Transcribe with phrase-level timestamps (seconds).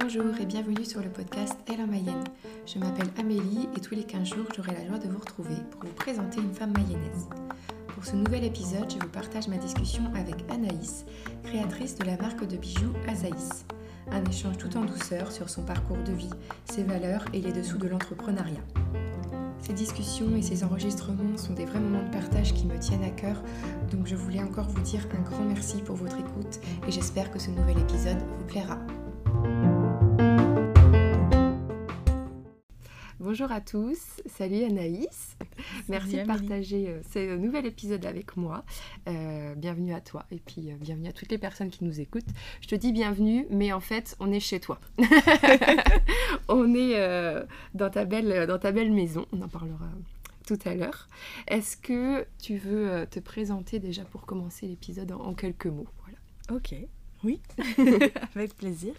[0.00, 2.24] Bonjour et bienvenue sur le podcast Elle en Mayenne.
[2.66, 5.84] Je m'appelle Amélie et tous les 15 jours, j'aurai la joie de vous retrouver pour
[5.84, 7.30] vous présenter une femme mayonnaise.
[7.88, 11.06] Pour ce nouvel épisode, je vous partage ma discussion avec Anaïs,
[11.42, 13.64] créatrice de la marque de bijoux Azaïs.
[14.10, 16.28] Un échange tout en douceur sur son parcours de vie,
[16.66, 18.60] ses valeurs et les dessous de l'entrepreneuriat.
[19.62, 23.10] Ces discussions et ces enregistrements sont des vrais moments de partage qui me tiennent à
[23.10, 23.40] cœur,
[23.92, 27.38] donc je voulais encore vous dire un grand merci pour votre écoute et j'espère que
[27.38, 28.78] ce nouvel épisode vous plaira.
[33.20, 35.36] Bonjour à tous, salut Anaïs,
[35.92, 38.64] merci de partager euh, ce nouvel épisode avec moi.
[39.08, 42.28] Euh, bienvenue à toi et puis euh, bienvenue à toutes les personnes qui nous écoutent.
[42.62, 44.80] Je te dis bienvenue, mais en fait on est chez toi.
[46.48, 49.88] on est dans, ta belle, dans ta belle maison, on en parlera
[50.46, 51.08] tout à l'heure.
[51.46, 55.86] Est-ce que tu veux te présenter déjà pour commencer l'épisode en, quelques mots?
[56.04, 56.18] Voilà.
[56.58, 56.74] Ok.
[57.24, 57.40] Oui,
[58.34, 58.94] avec plaisir.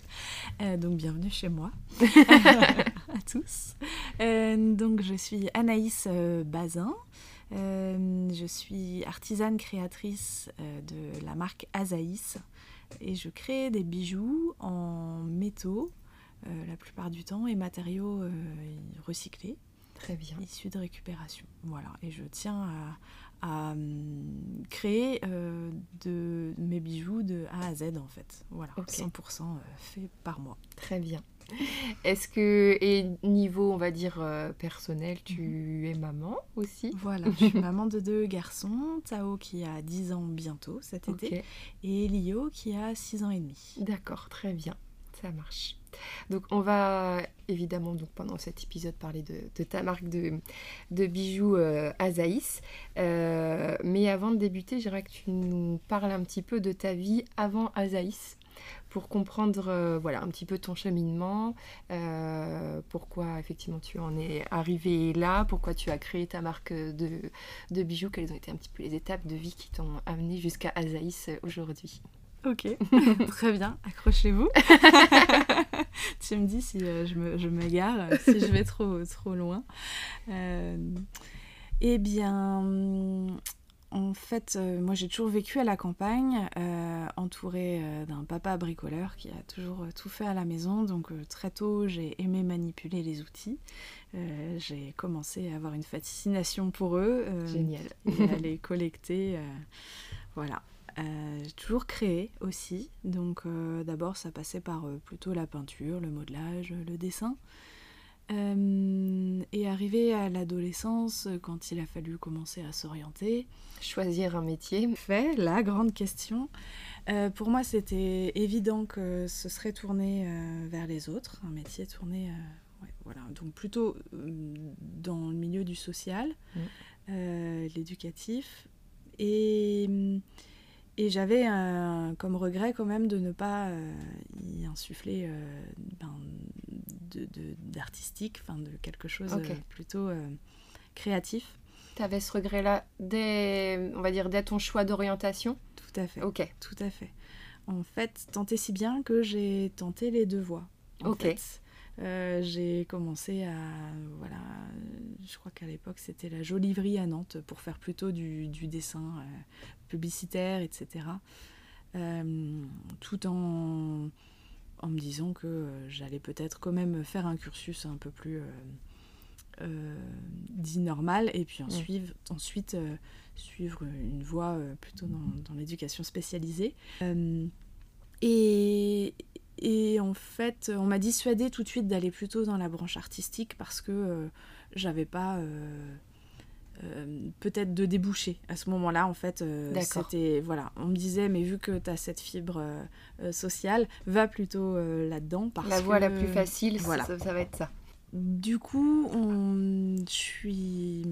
[0.61, 3.75] Euh, donc bienvenue chez moi à tous.
[4.21, 6.93] Euh, donc je suis Anaïs euh, Bazin.
[7.51, 10.49] je suis artisane créatrice
[10.87, 12.37] de la marque Azaïs
[13.01, 15.91] et je crée des bijoux en métaux
[16.67, 18.21] la plupart du temps et matériaux
[19.05, 19.57] recyclés.
[20.03, 20.35] Très bien.
[20.41, 21.45] Issus de récupération.
[21.63, 21.93] Voilà.
[22.01, 22.67] Et je tiens
[23.41, 25.71] à, à hum, créer euh,
[26.03, 28.45] de mes bijoux de A à Z en fait.
[28.49, 29.45] Voilà, 100% euh,
[29.77, 30.57] fait par moi.
[30.75, 31.21] Très bien.
[32.03, 35.85] Est-ce que, et niveau, on va dire, euh, personnel, tu mhm.
[35.85, 36.91] es maman aussi?
[36.97, 41.43] Voilà, je suis maman de deux garçons, Tao qui a 10 ans bientôt cet été,
[41.83, 43.75] et Lio qui a 6 ans et demi.
[43.77, 44.75] D'accord, très bien,
[45.23, 45.77] ça marche.
[46.29, 51.93] Donc on va évidemment donc pendant cet épisode parler de, ta marque de, bijoux euh,
[51.97, 52.61] Azaïs.
[52.97, 56.93] Euh, mais avant de débuter, j'aimerais que tu nous parles un petit peu de ta
[56.93, 58.37] vie avant Azaïs
[58.89, 61.55] pour comprendre euh, voilà un petit peu ton cheminement,
[62.89, 67.31] pourquoi effectivement tu en es arrivé là, pourquoi tu as créé ta marque de,
[67.71, 70.37] de bijoux, quelles ont été un petit peu les étapes de vie qui t'ont amené
[70.37, 72.01] jusqu'à Azaïs aujourd'hui.
[72.45, 72.67] Ok,
[73.27, 74.49] très bien, accrochez-vous.
[76.19, 79.63] tu me dis si euh, je, me, je m'égare, si je vais trop, trop loin.
[80.27, 80.75] Euh,
[81.79, 82.61] eh bien,
[83.91, 86.49] en fait, euh, moi j'ai toujours vécu à la campagne,
[87.15, 90.83] entourée d'un papa bricoleur qui a toujours tout fait à la maison.
[90.83, 93.57] Donc très tôt, j'ai aimé manipuler les outils.
[94.57, 97.25] j'ai commencé à avoir une fascination pour eux.
[97.45, 97.85] Génial.
[98.05, 99.39] Et à les collecter.
[100.35, 100.61] voilà.
[100.99, 102.89] Euh, j'ai toujours créé aussi.
[103.03, 107.35] Donc euh, d'abord ça passait par euh, plutôt la peinture, le modelage, le dessin.
[108.29, 113.47] et arrivé à l'adolescence, quand il a fallu commencer à s'orienter.
[113.81, 114.89] Choisir un métier.
[114.95, 116.49] Fait, la grande question.
[117.35, 120.25] pour moi c'était évident que ce serait tourné
[120.67, 122.31] vers les autres, un métier tourné...
[123.03, 127.65] voilà, donc plutôt dans le milieu du social, mmh.
[127.75, 128.67] l'éducatif.
[129.19, 129.87] Et
[130.97, 131.45] et j'avais
[132.17, 133.93] comme regret quand même de ne pas euh,
[134.41, 135.63] y insuffler euh,
[135.99, 136.19] ben,
[137.59, 140.09] d'artistique, de, de quelque chose euh, plutôt
[140.95, 141.57] créatif.
[141.95, 145.57] Tu avais ce regret-là dès, on va dire, dès ton choix d'orientation?
[145.75, 146.21] Tout à fait.
[146.21, 146.47] Ok.
[146.59, 147.11] Tout à fait.
[147.67, 150.67] En fait, tant et si bien que j'ai tenté les deux voies.
[151.03, 151.35] ok.
[151.97, 153.55] j'ai commencé à
[154.17, 154.41] voilà
[155.25, 159.23] je crois qu'à l'époque c'était la Jolivrie à Nantes pour faire plutôt du, du dessin
[159.93, 161.05] publicitaire, etc.
[161.95, 162.63] Euh,
[162.99, 164.09] tout en,
[164.79, 168.41] en me disant que euh, j'allais peut-être quand même faire un cursus un peu plus
[169.61, 169.95] euh,
[170.49, 172.75] dit normal et puis ensuite, ensuite
[173.35, 176.73] suivre une voie plutôt dans, dans l'éducation spécialisée.
[178.23, 179.13] et,
[179.59, 183.55] et en fait, on m'a dissuadé tout de suite d'aller plutôt dans la branche artistique
[183.59, 184.27] parce que
[184.75, 185.95] j'avais pas euh,
[187.39, 190.71] peut-être de déboucher à ce moment-là en fait euh, c'était voilà.
[190.75, 192.61] On me disait mais vu que tu as cette fibre
[193.21, 197.05] euh, sociale va plutôt là-dedans parce la voie la plus facile voilà.
[197.05, 197.69] ça, va être ça.
[198.11, 201.05] Du coup on suis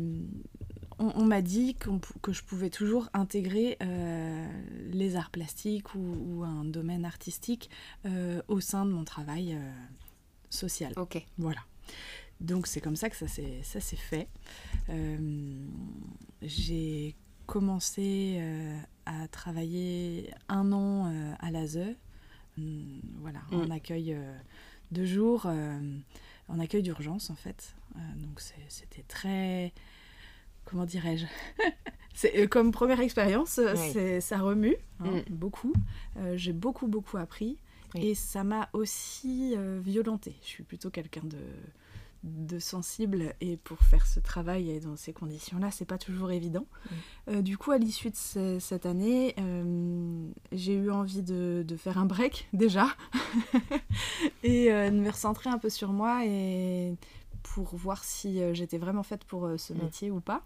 [0.99, 1.75] on, m'a dit
[2.21, 3.77] que je pouvais toujours intégrer
[4.91, 7.69] les arts plastiques ou, ou un domaine artistique
[8.47, 9.57] au sein de mon travail
[10.49, 10.93] social.
[10.97, 11.25] Ok.
[11.39, 11.61] Voilà
[12.41, 14.27] donc c'est comme ça que ça s'est fait.
[14.89, 15.65] Euh,
[16.41, 17.15] j'ai
[17.45, 21.95] commencé euh, à travailler un an euh, à l'ASE,
[22.57, 23.71] hum, voilà, en mm.
[23.71, 24.17] accueil
[24.91, 25.45] de jour,
[26.47, 27.75] en accueil d'urgence en fait.
[28.17, 29.71] donc c'était très,
[30.65, 31.27] comment dirais-je
[32.13, 33.61] c'est comme première expérience,
[34.19, 35.33] ça remue hein, mm.
[35.33, 35.73] beaucoup.
[36.33, 37.57] j'ai beaucoup beaucoup appris
[37.95, 40.35] et ça m'a aussi violentée.
[40.41, 41.37] Je suis plutôt quelqu'un de
[42.23, 46.67] de sensible et pour faire ce travail et dans ces conditions-là, c'est pas toujours évident.
[47.27, 52.05] Euh, du coup, à l'issue de cette année, euh, j'ai eu envie de, faire un
[52.05, 52.87] break déjà
[54.43, 56.95] et euh, de me recentrer un peu sur moi et
[57.41, 60.43] pour voir si j'étais vraiment faite pour ce métier ou pas.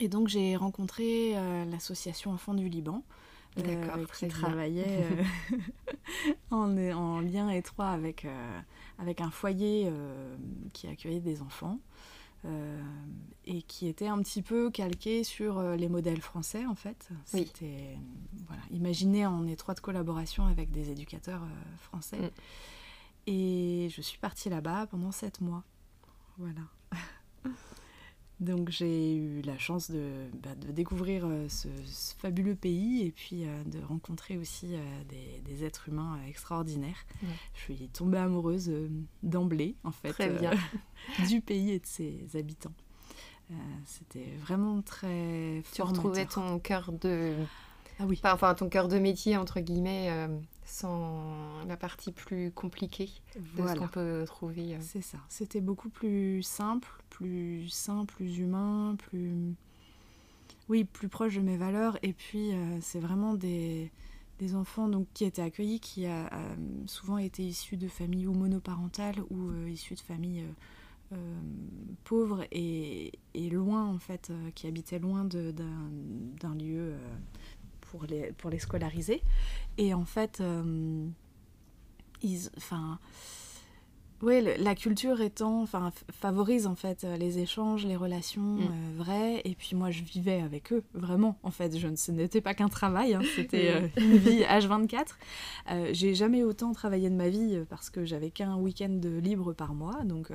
[0.00, 1.34] et donc j'ai rencontré
[1.70, 3.04] l'association Enfants du Liban.
[4.18, 5.06] qui travaillait
[6.50, 8.26] en, en, lien étroit avec
[8.98, 10.36] avec un foyer euh,
[10.72, 11.78] qui accueillait des enfants.
[12.44, 12.80] Euh,
[13.44, 17.08] et qui était un petit peu calqué sur euh, les modèles français en fait.
[17.24, 17.96] C'était
[18.46, 21.42] voilà, imaginé en étroite collaboration avec des éducateurs
[21.78, 22.18] français.
[22.18, 22.30] Mm.
[23.28, 25.64] Et je suis partie là-bas pendant sept mois.
[26.38, 26.60] Voilà.
[28.38, 31.68] Donc j'ai eu la chance de, bah, découvrir euh, ce,
[32.18, 37.06] fabuleux pays et puis euh, de rencontrer aussi euh, des, êtres humains extraordinaires.
[37.54, 38.70] Je suis tombée amoureuse
[39.22, 40.14] d'emblée, en fait,
[41.28, 42.74] du pays et de ses habitants.
[43.84, 47.32] C'était vraiment très Tu retrouvais ton cœur de...
[47.98, 48.20] Ah oui.
[48.24, 50.28] Enfin, ton cœur de métier, entre guillemets,
[50.66, 53.10] sans la partie plus compliquée
[53.56, 54.76] de ce qu'on peut trouver.
[54.80, 55.18] C'est ça.
[55.28, 59.54] C'était beaucoup plus simple, plus sain, plus humain, plus
[60.68, 61.98] oui, plus proche de mes valeurs.
[62.02, 63.90] Et puis euh, c'est vraiment des,
[64.38, 66.30] des, enfants donc qui étaient accueillis, qui a,
[66.86, 70.44] souvent été issus de familles ou monoparentales ou euh, issus de familles
[71.12, 71.40] euh,
[72.04, 76.94] pauvres et, et, loin en fait, qui habitaient loin d'un lieu
[77.90, 79.22] pour les, pour les scolariser.
[79.78, 80.42] Et en fait,
[82.22, 82.98] ils, enfin
[84.22, 88.60] oui, la culture étant, enfin, favorise en fait euh, les échanges, les relations mm.
[88.60, 89.42] euh, vraies.
[89.44, 91.38] Et puis moi, je vivais avec eux, vraiment.
[91.42, 95.92] En fait, je, ce n'était pas qu'un travail, hein, c'était euh, une vie H24.
[95.92, 100.02] j'ai jamais autant travaillé de ma vie parce que j'avais qu'un week-end libre par mois.
[100.04, 100.30] Donc,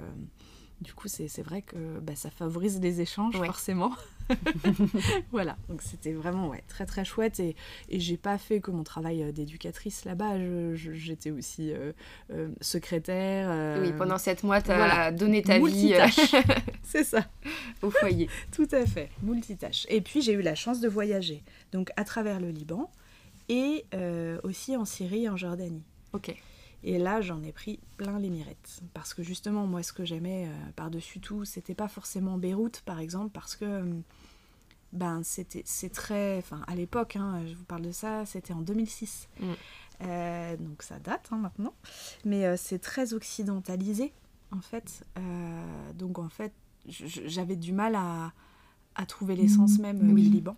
[0.81, 3.93] du coup, c'est vrai que bah, ça favorise les échanges, forcément.
[5.31, 7.39] voilà, donc c'était vraiment ouais, très très chouette.
[7.39, 7.55] Et,
[7.89, 10.37] et j'ai pas fait que mon travail euh, d'éducatrice là-bas,
[10.75, 11.91] j'étais aussi euh,
[12.31, 13.79] euh, secrétaire.
[13.79, 15.93] Oui, pendant sept mois, tu as donné ta vie.
[16.83, 17.25] c'est ça.
[17.83, 18.27] Au foyer.
[18.51, 19.85] Tout à fait, multitâche.
[19.89, 22.89] Et puis j'ai eu la chance de voyager, donc à travers le Liban
[23.49, 23.85] et
[24.43, 25.83] aussi en Syrie et en Jordanie.
[26.13, 26.35] Ok.
[26.83, 28.81] Et là, j'en ai pris plein les mirettes.
[28.93, 32.99] Parce que justement, moi, ce que j'aimais euh, par-dessus tout, c'était pas forcément Beyrouth, par
[32.99, 33.83] exemple, parce que euh,
[34.93, 36.37] ben, c'était, c'est très.
[36.39, 39.27] Enfin, à l'époque, hein, je vous parle de ça, c'était en 2006.
[39.39, 39.45] Mm.
[40.03, 41.75] Euh, donc ça date hein, maintenant.
[42.25, 44.11] Mais c'est très occidentalisé,
[44.51, 45.05] en fait.
[45.95, 46.51] donc, en fait,
[46.87, 48.33] j'avais du mal à,
[48.95, 49.81] à trouver l'essence mm.
[49.81, 50.57] même du Liban.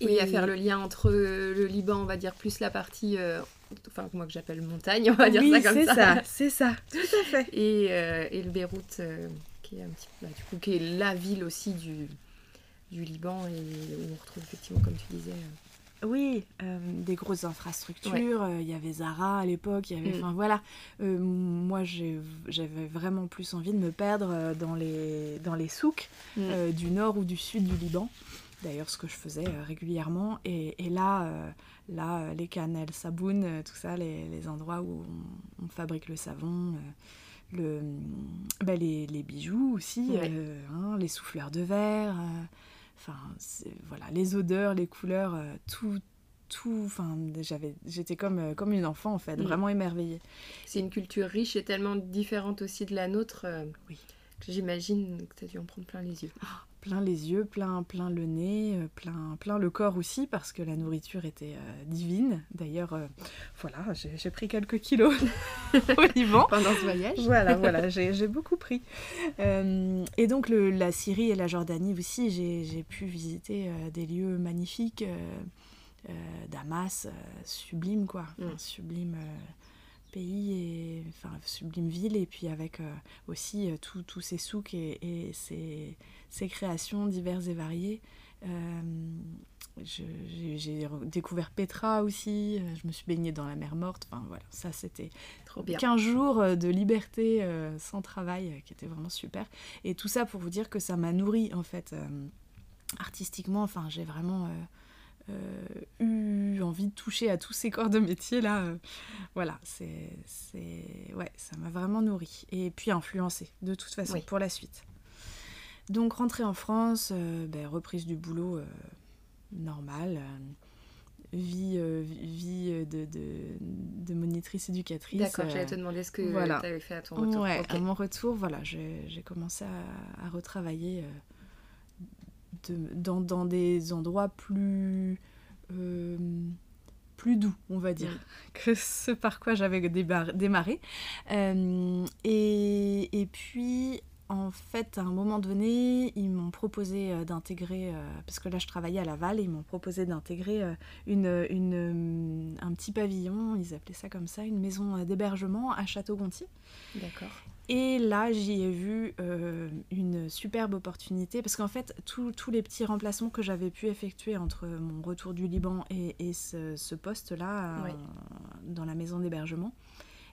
[0.00, 3.40] Oui, à faire le lien entre le Liban, on va dire, plus la partie, euh,
[3.88, 5.94] enfin, moi que j'appelle montagne, on va dire ça comme ça.
[5.94, 7.48] c'est ça, c'est ça, tout à fait.
[7.52, 9.28] Et, euh, et le Beyrouth, euh,
[9.62, 12.08] qui est un petit bah, du coup, qui est la ville aussi du,
[12.92, 15.32] du Liban, et où on retrouve effectivement, comme tu disais...
[16.04, 18.48] Oui, des grosses infrastructures.
[18.60, 19.90] Il y avait Zara à l'époque.
[19.90, 20.22] Il y avait, mm.
[20.22, 20.62] enfin voilà.
[21.00, 26.70] moi, j'avais vraiment plus envie de me perdre dans les dans les souks mm.
[26.70, 28.08] du nord ou du sud du Liban
[28.62, 30.38] d'ailleurs ce que je faisais euh, régulièrement.
[30.44, 31.50] Et, là, euh,
[31.88, 35.04] là, euh, les cannelles, saboun, tout ça, les, endroits où
[35.62, 36.74] on, fabrique le savon,
[37.52, 37.80] le,
[38.64, 40.12] bah, les, bijoux aussi,
[40.72, 42.16] hein, les souffleurs de verre,
[42.96, 43.16] enfin
[43.88, 45.36] voilà, les odeurs, les couleurs,
[45.70, 45.98] tout.
[46.50, 49.42] Tout, enfin, j'avais, j'étais comme, comme une enfant en fait, mm.
[49.42, 50.18] vraiment émerveillée.
[50.64, 53.44] C'est une culture riche et tellement différente aussi de la nôtre.
[53.90, 53.98] oui.
[54.48, 56.30] J'imagine que tu as dû en prendre plein les yeux.
[56.40, 60.52] Ah, plein les yeux, plein, plein le nez, euh, plein, plein le corps aussi, parce
[60.52, 62.42] que la nourriture était euh, divine.
[62.54, 63.06] D'ailleurs, euh,
[63.60, 65.14] voilà, j'ai pris quelques kilos
[65.74, 66.46] au Liban.
[66.48, 67.18] Pendant ce voyage.
[67.20, 68.82] Voilà, voilà, j'ai beaucoup pris.
[69.38, 75.04] et donc, le, la Syrie et la Jordanie aussi, j'ai pu visiter des lieux magnifiques.
[76.48, 77.08] Damas,
[77.44, 78.24] sublime, quoi.
[78.38, 78.44] Mm.
[78.56, 79.16] sublime
[80.08, 82.80] pays et enfin sublime ville et puis avec
[83.26, 85.96] aussi tous ces souks et, et ces,
[86.30, 88.00] ses créations diverses et variées.
[88.46, 88.82] Euh,
[89.82, 94.42] j'ai découvert Petra aussi, euh, je me suis baignée dans la mer morte, enfin voilà,
[94.50, 95.10] ça c'était
[95.78, 97.46] 15 jours euh, de liberté
[97.78, 99.46] sans travail qui était vraiment super.
[99.84, 101.94] Et tout ça pour vous dire que ça m'a nourri en fait
[102.98, 104.48] artistiquement, enfin j'ai vraiment
[106.00, 108.64] eu envie de toucher à tous ces corps de métier là.
[109.34, 110.10] voilà, c'est,
[111.14, 114.84] ouais, ça m'a vraiment nourri et puis influencé de toute façon pour la suite.
[115.88, 118.60] Donc rentrée en France, ben, reprise du boulot
[119.52, 120.20] normal
[121.32, 125.20] vie, euh, vie euh, de, de, de, monitrice éducatrice.
[125.20, 127.42] D'accord, j'allais te demander ce que tu avais fait à ton retour.
[127.42, 131.04] Ouais, à mon retour, voilà, j'ai commencé à, à retravailler
[132.70, 135.20] euh, dans, dans, des endroits plus,
[137.16, 138.18] plus doux, on va dire,
[138.54, 140.80] que ce par quoi j'avais démarré.
[141.30, 148.10] et, et puis, en fait, à un moment donné, ils m'ont proposé euh, d'intégrer, euh,
[148.26, 150.74] parce que là je travaillais à Laval, ils m'ont proposé d'intégrer euh,
[151.06, 156.46] une, une, un petit pavillon, ils appelaient ça comme ça, une maison d'hébergement à Château-Gontier.
[156.96, 157.28] D'accord.
[157.68, 159.14] Et là, j'y ai vu
[159.90, 164.66] une superbe opportunité, parce qu'en fait, tous les petits remplacements que j'avais pu effectuer entre
[164.66, 167.84] mon retour du Liban et, et ce, poste-là
[168.62, 169.74] dans la maison d'hébergement,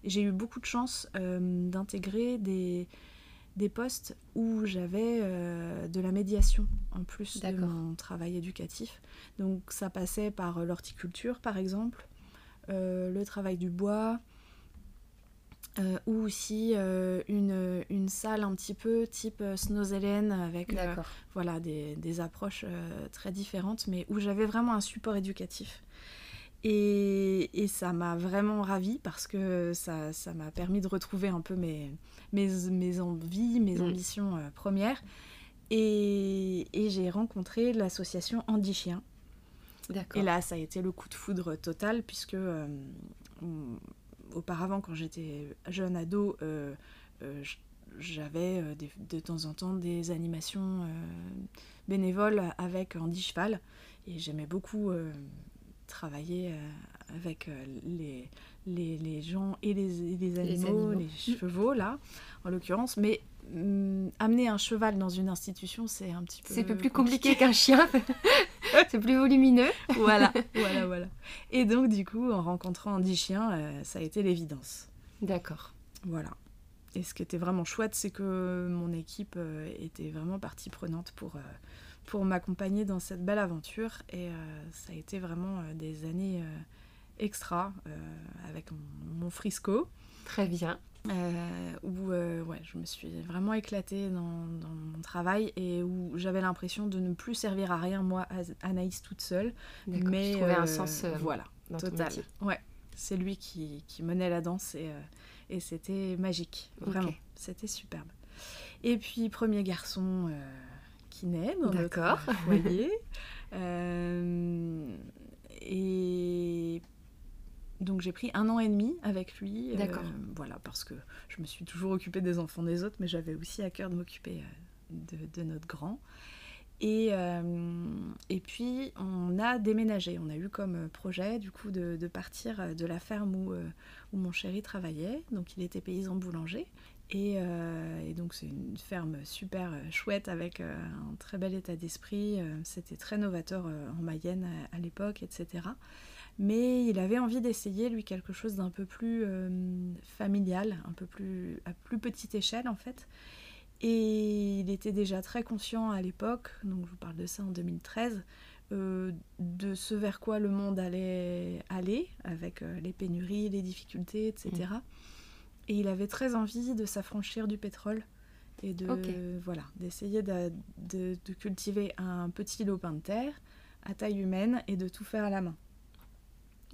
[0.06, 2.88] j'ai eu beaucoup de chance d'intégrer des
[3.56, 9.02] des postes où j'avais euh, de la médiation en plus de mon travail éducatif.
[9.40, 12.06] Donc ça passait par euh, l'horticulture par exemple,
[12.70, 14.20] euh, le travail du bois,
[16.06, 16.74] ou aussi
[17.28, 20.76] une, une, salle un petit peu type Snozelen avec
[21.34, 22.66] voilà, des, des approches
[23.12, 25.84] très différentes, mais où j'avais vraiment un support éducatif.
[26.68, 31.56] Et, et ça m'a vraiment ravie parce que ça m'a permis de retrouver un peu
[31.56, 31.92] mes,
[32.34, 33.82] mes, mes envies, mes mm.
[33.84, 35.02] ambitions euh, premières.
[35.70, 39.04] Et, et j'ai rencontré l'association Andy Chien.
[40.16, 42.66] Et là, ça a été le coup de foudre total puisque euh,
[44.36, 46.74] auparavant, quand j'étais jeune ado, euh,
[47.98, 48.62] j'avais
[49.10, 50.86] de temps en temps des animations
[51.88, 53.62] bénévoles avec Andy Cheval
[54.06, 54.92] et j'aimais beaucoup
[55.88, 56.54] travailler
[57.16, 57.50] avec
[57.86, 58.30] les,
[58.68, 61.98] les, les, gens et les, les, animaux, les, chevaux, là,
[62.44, 62.98] en l'occurrence.
[62.98, 63.22] Mais
[64.20, 66.54] amener un cheval dans une institution, c'est un petit peu.
[66.54, 67.88] C'est un peu plus compliqué, qu'un chien.
[68.90, 69.70] c'est plus volumineux.
[69.98, 71.08] voilà, voilà, voilà.
[71.52, 74.88] Et donc, du coup, en rencontrant Andy Chien, euh, ça a été l'évidence.
[75.22, 75.74] D'accord.
[76.04, 76.30] Voilà.
[76.96, 81.12] Et ce qui était vraiment chouette, c'est que mon équipe euh, était vraiment partie prenante
[81.16, 81.40] pour, euh,
[82.06, 84.02] pour m'accompagner dans cette belle aventure.
[84.12, 84.30] Et
[84.72, 86.44] ça a été vraiment des années
[87.20, 87.74] extra
[88.48, 88.68] avec
[89.20, 89.88] mon, frisco.
[90.26, 90.80] Très bien.
[91.10, 96.42] Euh, où euh, ouais, je me suis vraiment éclatée dans, mon travail et où j'avais
[96.42, 98.28] l'impression de ne plus servir à rien, moi,
[98.62, 99.54] Anaïs toute seule.
[99.88, 100.00] Mais
[100.32, 101.44] tu trouvais un sens voilà,
[101.78, 102.12] total.
[102.42, 102.60] Ouais,
[102.96, 104.90] c'est lui qui, qui, menait la danse et,
[105.50, 107.14] et c'était magique, vraiment.
[107.36, 108.08] C'était superbe.
[108.84, 110.32] Et puis, premier garçon
[111.10, 112.92] qui naît dans notre foyer.
[115.62, 116.82] et
[117.82, 119.74] donc j'ai pris un an et demi avec lui.
[119.74, 120.04] Euh, D'accord.
[120.36, 120.94] voilà, parce que
[121.30, 123.96] je me suis toujours occupée des enfants des autres, mais j'avais aussi à cœur de
[123.96, 124.42] m'occuper
[124.94, 126.00] euh, de, notre grand.
[126.82, 127.42] Et, euh,
[128.30, 130.20] et puis on a déménagé.
[130.20, 134.32] On a eu comme projet du coup de, partir de la ferme où, où, mon
[134.32, 135.24] chéri travaillait.
[135.32, 136.68] Donc il était paysan boulanger.
[137.12, 142.42] Et, et donc c'est une ferme super chouette avec un très bel état d'esprit.
[142.66, 145.62] C'était très novateur en Mayenne à l'époque, etc
[146.38, 149.50] mais il avait envie d'essayer lui quelque chose d'un peu plus euh,
[150.04, 153.08] familial, un peu plus à plus petite échelle en fait.
[153.82, 157.52] Et il était déjà très conscient à l'époque, donc je vous parle de ça en
[157.52, 158.24] 2013,
[158.72, 164.28] euh, de ce vers quoi le monde allait aller, avec euh, les pénuries, les difficultés,
[164.28, 164.52] etc.
[164.52, 164.82] Mm.
[165.68, 168.04] Et il avait très envie de s'affranchir du pétrole
[168.64, 173.34] et de voilà d'essayer de, de, cultiver un petit lopin de terre
[173.84, 175.56] à taille humaine et de tout faire à la main.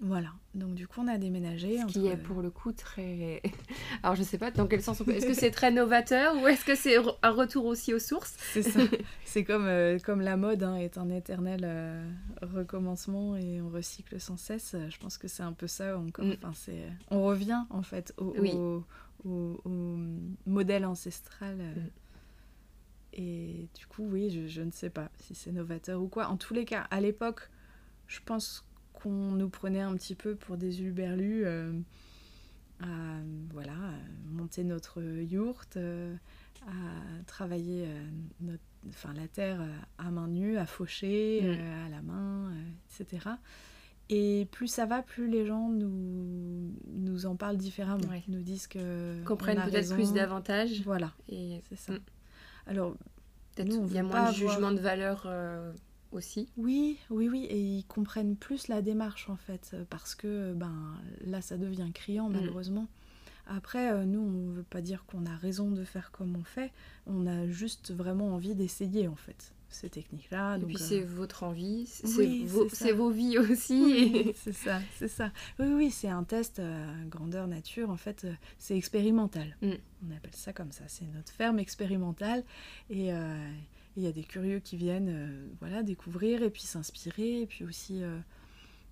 [0.04, 1.78] Voilà, donc du coup on a déménagé.
[1.78, 3.40] Ce qui est pour le coup très...
[4.04, 5.12] Alors je sais pas dans quel sens on peut...
[5.12, 8.36] Est-ce que c'est très novateur ou est-ce que c'est un retour aussi aux sources?
[8.52, 8.80] C'est ça,
[9.26, 12.04] c'est comme, euh, comme la mode hein, est un éternel euh,
[12.42, 14.76] recommencement et on recycle sans cesse.
[14.90, 16.26] Je pense que c'est un peu ça encore.
[16.26, 16.36] Mm.
[16.40, 16.88] Enfin, c'est...
[17.12, 18.84] On revient en fait au,
[19.24, 19.98] au,
[20.48, 21.58] modèle ancestral.
[21.60, 21.76] Euh.
[21.76, 21.90] Mm.
[23.14, 26.28] Et du coup oui, je, je ne sais pas si c'est novateur ou quoi.
[26.30, 27.52] En tous les cas, à l'époque,
[28.08, 28.66] je pense
[29.02, 31.72] qu'on nous prenait un petit peu pour des uberlus euh,
[32.80, 32.86] à
[33.52, 33.74] voilà,
[34.26, 36.16] monter notre yourte, euh,
[36.68, 38.04] à travailler euh,
[38.42, 39.62] notre, enfin, la terre
[39.98, 41.86] à main nue, à faucher, mm.
[41.86, 42.54] à la main,
[42.90, 43.30] etc.
[44.10, 48.04] Et plus ça va, plus les gens nous, nous en parlent différemment.
[48.28, 49.24] Nous disent que.
[49.24, 50.82] Comprennent peut-être plus d'avantages.
[50.84, 51.14] Voilà.
[51.30, 51.94] Et c'est ça.
[51.94, 52.00] Mm.
[52.68, 52.96] Alors,
[53.56, 55.28] peut-être il y a moins de jugement de valeur
[56.12, 56.50] aussi.
[56.58, 61.42] Oui, oui, oui, et ils comprennent plus la démarche en fait, parce que ben là
[61.42, 62.34] ça devient criant mm.
[62.34, 62.88] malheureusement.
[63.48, 66.44] Après, euh, nous, on ne veut pas dire qu'on a raison de faire comme on
[66.44, 66.72] fait,
[67.06, 70.58] on a juste vraiment envie d'essayer en fait ces techniques-là.
[70.58, 74.32] Et puis euh, c'est votre envie, c'est vos, vies aussi.
[74.36, 75.32] c'est ça, c'est ça.
[75.60, 78.28] Oui, oui, c'est un test euh, grandeur nature, en fait,
[78.58, 79.58] c'est expérimental.
[79.62, 79.72] Mm.
[80.08, 82.44] On appelle ça comme ça, c'est notre ferme expérimentale.
[82.90, 83.12] Et
[83.98, 88.04] il y a des curieux qui viennent voilà, découvrir et puis s'inspirer, et puis aussi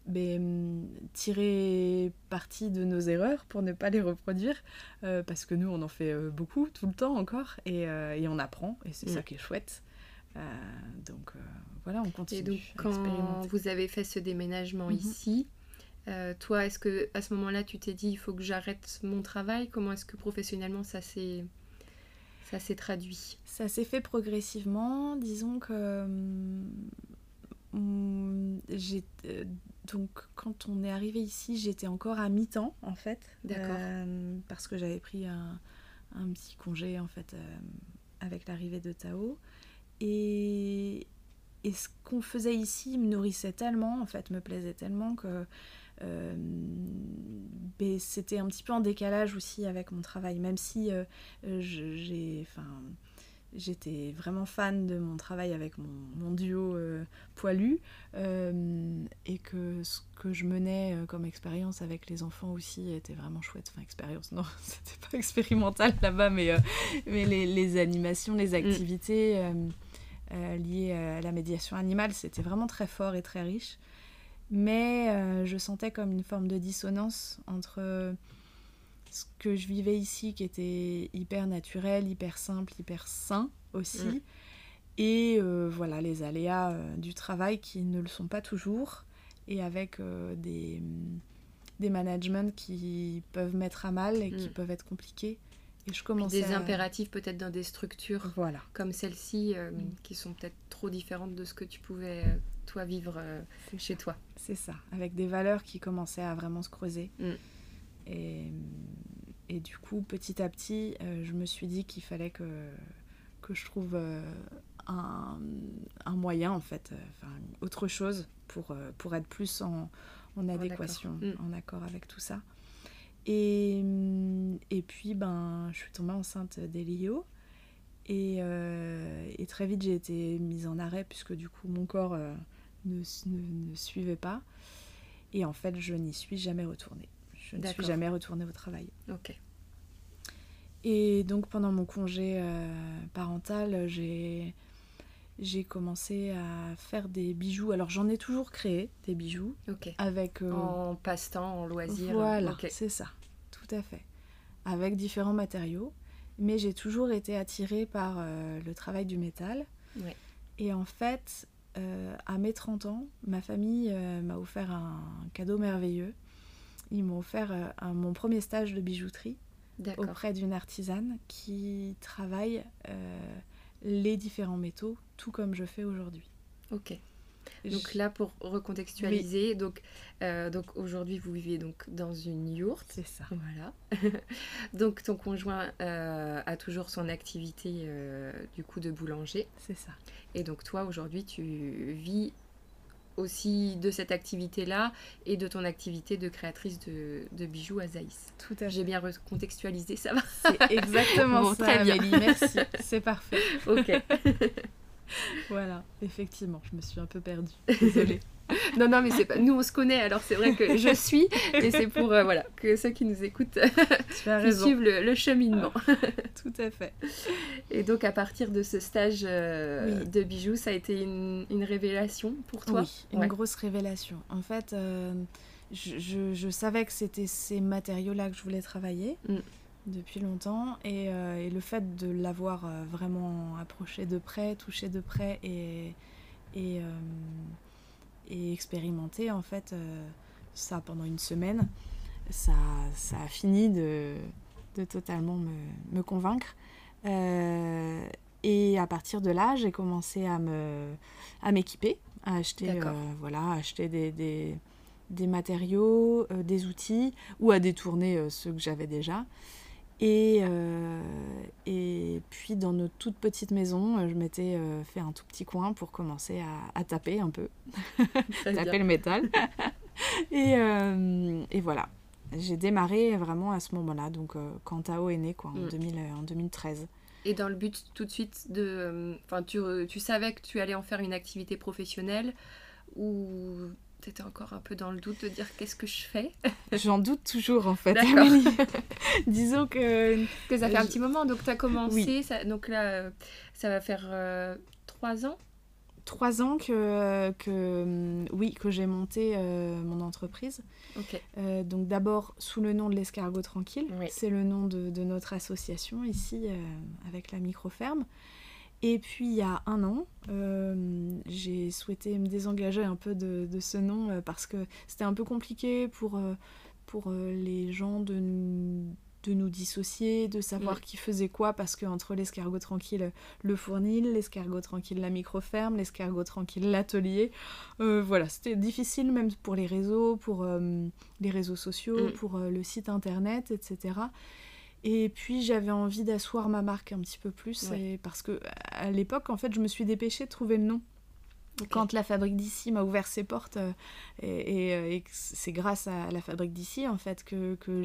[0.09, 4.55] ben, tirer parti de nos erreurs pour ne pas les reproduire,
[5.03, 8.15] euh, parce que nous, on en fait euh, beaucoup, tout le temps encore, et, euh,
[8.15, 9.23] et on apprend, et c'est ça mm.
[9.23, 9.83] qui est chouette.
[11.05, 11.33] donc
[11.83, 12.39] voilà, on continue.
[12.39, 12.91] Et donc, quand
[13.47, 14.95] vous avez fait ce déménagement mhm.
[14.95, 15.47] ici,
[16.39, 19.69] toi, est-ce que à ce moment-là, tu t'es dit, il faut que j'arrête mon travail?
[19.69, 21.45] Comment est-ce que professionnellement ça s'est
[22.49, 25.15] ça s'est traduit Ça s'est fait progressivement.
[25.15, 26.03] Disons que
[27.73, 29.03] hum, j'ai
[29.91, 33.19] donc quand on est arrivé ici, j'étais encore à mi-temps en fait.
[33.43, 33.75] D'accord.
[33.77, 35.59] Euh, parce que j'avais pris un,
[36.33, 37.57] petit congé en fait euh,
[38.19, 39.37] avec l'arrivée de Tao.
[40.01, 41.05] Et,
[41.63, 45.45] et ce qu'on faisait ici me nourrissait tellement, en fait, me plaisait tellement que
[46.01, 46.35] euh,
[47.99, 50.89] c'était un petit peu en décalage aussi avec mon travail, même si
[51.43, 52.65] j'ai, enfin,
[53.55, 57.03] j'étais vraiment fan de mon travail avec mon, duo euh,
[57.35, 57.79] poilu
[58.15, 63.13] euh, et que ce que je menais euh, comme expérience avec les enfants aussi était
[63.13, 63.71] vraiment chouette.
[63.73, 66.55] Enfin, expérience, non, c'était pas expérimental là-bas, mais,
[67.07, 68.65] mais les, animations, les mm.
[68.65, 69.51] activités
[70.31, 73.77] liées à la médiation animale, c'était vraiment très fort et très riche.
[74.51, 78.15] Mais je sentais comme une forme de dissonance entre
[79.11, 84.05] ce que je vivais ici qui était hyper naturel, hyper simple, hyper sain aussi.
[84.05, 84.21] Mm.
[84.97, 89.05] Et euh, voilà, les aléas euh, du travail qui ne le sont pas toujours.
[89.47, 90.81] Et avec euh, des,
[91.79, 94.53] des managements qui peuvent mettre à mal et qui mm.
[94.53, 95.39] peuvent être compliqués.
[95.87, 98.59] Et je commençais des impératifs peut-être dans des structures voilà.
[98.73, 99.95] comme celle-ci mm.
[100.03, 102.25] qui sont peut-être trop différentes de ce que tu pouvais
[102.69, 103.21] toi vivre
[103.77, 104.15] chez toi.
[104.35, 107.11] C'est ça, avec des valeurs qui commençaient à vraiment se creuser.
[108.09, 108.51] Et,
[109.49, 112.69] et, du coup, petit à petit, euh, je me suis dit qu'il fallait que,
[113.41, 114.21] que je trouve euh,
[114.87, 115.39] un,
[116.05, 117.27] un, moyen, en fait, euh,
[117.61, 119.89] autre chose pour, pour être plus en,
[120.35, 121.33] en adéquation, mm.
[121.39, 122.41] en accord avec tout ça.
[123.25, 123.83] Et,
[124.71, 127.25] et puis, ben, je suis tombée enceinte d'Elio.
[128.07, 132.17] Et, et, très vite, j'ai été mise en arrêt puisque du coup, mon corps
[132.89, 134.41] ne, ne, ne, suivait pas.
[135.33, 137.07] Et en fait, je n'y suis jamais retournée.
[137.33, 138.89] Je ne suis jamais retournée au travail.
[139.09, 139.37] Ok.
[140.83, 144.53] Et donc pendant mon congé euh, parental, j'ai
[145.39, 147.71] j'ai commencé à faire des bijoux.
[147.71, 149.55] Alors j'en ai toujours créé des bijoux.
[149.69, 149.93] Ok.
[149.97, 152.13] Avec euh, en passe-temps, en loisir.
[152.13, 153.07] Voilà, c'est ça,
[153.51, 154.03] tout à fait.
[154.65, 155.93] Avec différents matériaux,
[156.37, 159.65] mais j'ai toujours été attirée par euh, le travail du métal.
[160.01, 160.15] Ouais.
[160.59, 165.01] Et en fait, à mes 30 ans, ma famille m'a offert un
[165.33, 166.13] cadeau merveilleux
[166.91, 169.37] ils m'ont offert euh, mon premier stage de bijouterie
[169.97, 173.39] auprès d'une artisane qui travaille euh,
[173.83, 176.29] les différents métaux, tout comme je fais aujourd'hui.
[176.71, 176.99] Ok.
[177.65, 179.81] Donc là, pour recontextualiser, donc,
[180.23, 182.87] euh, donc aujourd'hui, vous vivez donc dans une yourte.
[182.89, 183.25] C'est ça.
[183.29, 184.11] Voilà.
[184.73, 187.87] donc ton conjoint a toujours son activité
[188.55, 189.47] du coup de boulanger.
[189.57, 189.91] C'est ça.
[190.35, 192.33] Et donc toi, aujourd'hui, tu vis
[193.19, 194.91] aussi de cette activité-là
[195.25, 198.33] et de ton activité de créatrice de, bijoux à Zaïs.
[198.37, 198.69] Tout à fait.
[198.69, 200.21] J'ai bien recontextualisé, ça va?
[200.41, 201.97] C'est exactement ça, très bien.
[201.99, 202.59] Amélie, merci.
[202.79, 203.37] C'est parfait.
[203.67, 203.91] Ok.
[205.49, 207.53] voilà, effectivement, je me suis un peu perdue.
[207.79, 208.19] Désolée.
[208.77, 209.37] non, non, mais c'est pas.
[209.37, 212.45] Nous, on se connaît, alors c'est vrai que je suis, et c'est pour euh, voilà
[212.55, 213.59] que ceux qui nous écoutent
[214.09, 215.71] suivent le, cheminement.
[216.41, 216.93] Tout à fait.
[217.69, 222.33] Et donc, à partir de ce stage euh, de bijoux, ça a été une, révélation
[222.47, 222.81] pour toi?
[222.81, 224.17] Oui, une grosse révélation.
[224.29, 225.13] En fait, euh,
[225.71, 229.17] je, savais que c'était ces matériaux-là que je voulais travailler.
[229.27, 229.37] Mm.
[229.85, 235.39] Depuis longtemps et, et, le fait de l'avoir vraiment approché de près, touché de près
[235.41, 235.93] et,
[236.55, 236.81] et
[238.29, 240.07] et expérimenter en fait euh,
[240.53, 241.67] ça pendant une semaine,
[242.29, 242.53] ça,
[242.93, 244.15] ça a fini de,
[244.75, 245.55] de totalement me,
[245.91, 246.55] me convaincre.
[247.05, 248.07] Euh,
[248.43, 250.93] et à partir de là, j'ai commencé à me
[251.41, 254.57] à m'équiper, à acheter euh, voilà, acheter des, des,
[255.09, 259.25] des matériaux, des outils ou à détourner ceux que j'avais déjà.
[260.01, 260.41] Et,
[261.65, 265.91] et puis dans notre toute petite maison, je m'étais fait un tout petit coin pour
[265.91, 266.41] commencer
[266.73, 267.49] à, taper un peu,
[268.43, 269.29] taper le métal.
[270.31, 270.55] et,
[271.51, 271.89] et, voilà,
[272.37, 276.17] j'ai démarré vraiment à ce moment-là, donc quand Tao est né, quoi, en, 2000, mm.
[276.17, 276.87] en 2013.
[277.25, 279.17] Et dans le but tout de suite de...
[279.25, 279.59] Enfin, tu,
[279.89, 282.33] tu savais que tu allais en faire une activité professionnelle
[282.95, 283.57] ou
[284.07, 286.31] étais encore un peu dans le doute de dire qu'est-ce que je fais
[286.71, 287.97] J'en doute toujours en fait.
[289.27, 290.23] Disons que.
[290.47, 293.09] Que ça fait un petit moment, donc tu as commencé, ça, donc là,
[293.53, 294.55] ça va faire euh,
[294.87, 295.37] trois ans
[296.05, 300.63] Trois ans que, que, oui, que j'ai monté euh, mon entreprise.
[301.37, 305.33] Euh, donc d'abord sous le nom de l'escargot tranquille, c'est le nom de, de, notre
[305.33, 306.47] association ici
[307.07, 308.05] avec la microferme.
[308.81, 313.47] Et puis il y a un an, euh, j'ai souhaité me désengager un peu de,
[313.59, 316.33] ce nom euh, parce que c'était un peu compliqué pour, euh,
[316.85, 318.13] pour les gens de,
[319.23, 323.11] de nous dissocier, de savoir qui faisait quoi, parce qu'entre l'escargot tranquille,
[323.43, 327.31] le fournil, l'escargot tranquille, la microferme, l'escargot tranquille, l'atelier,
[327.79, 330.47] voilà, c'était difficile même pour les réseaux, pour
[331.19, 332.13] les réseaux sociaux, mm.
[332.13, 333.99] pour le site internet, etc.
[334.83, 338.39] Et puis j'avais envie d'asseoir ma marque un petit peu plus, parce que
[338.71, 340.81] à l'époque, en fait, je me suis dépêchée de trouver le nom.
[341.69, 343.71] Quand la fabrique d'ici m'a ouvert ses portes, euh,
[344.21, 347.83] et, euh, c'est grâce à la fabrique d'ici, en fait, que, que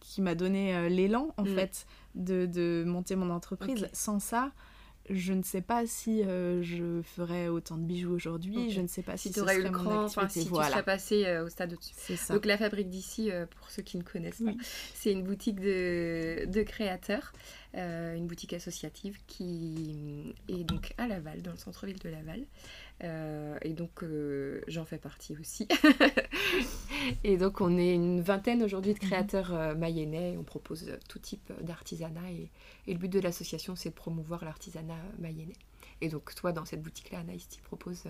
[0.00, 1.54] qui m'a donné euh, l'élan, en mm.
[1.54, 3.88] fait, de, de, monter mon entreprise.
[3.94, 4.52] Sans ça,
[5.10, 8.70] je ne sais pas si euh, je ferais autant de bijoux aujourd'hui.
[8.70, 11.44] Je ne sais pas si, tu aurais eu le cran, si tu serais passé euh,
[11.44, 12.14] au stade au-dessus.
[12.30, 14.54] Donc la fabrique d'ici, euh, pour ceux qui ne connaissent pas,
[14.94, 17.32] c'est une boutique de, de créateurs,
[17.74, 22.44] une boutique associative qui est donc à Laval, dans le centre-ville de Laval.
[23.62, 24.04] Et donc,
[24.68, 25.68] j'en fais partie aussi.
[27.24, 30.36] et donc, on est une vingtaine aujourd'hui de créateurs euh, mayennais.
[30.38, 32.30] On propose tout type d'artisanat.
[32.30, 32.50] Et,
[32.92, 35.56] le but de l'association, c'est de promouvoir l'artisanat mayennais.
[36.00, 38.04] Et donc, toi, dans cette boutique-là, Anaïs, tu proposes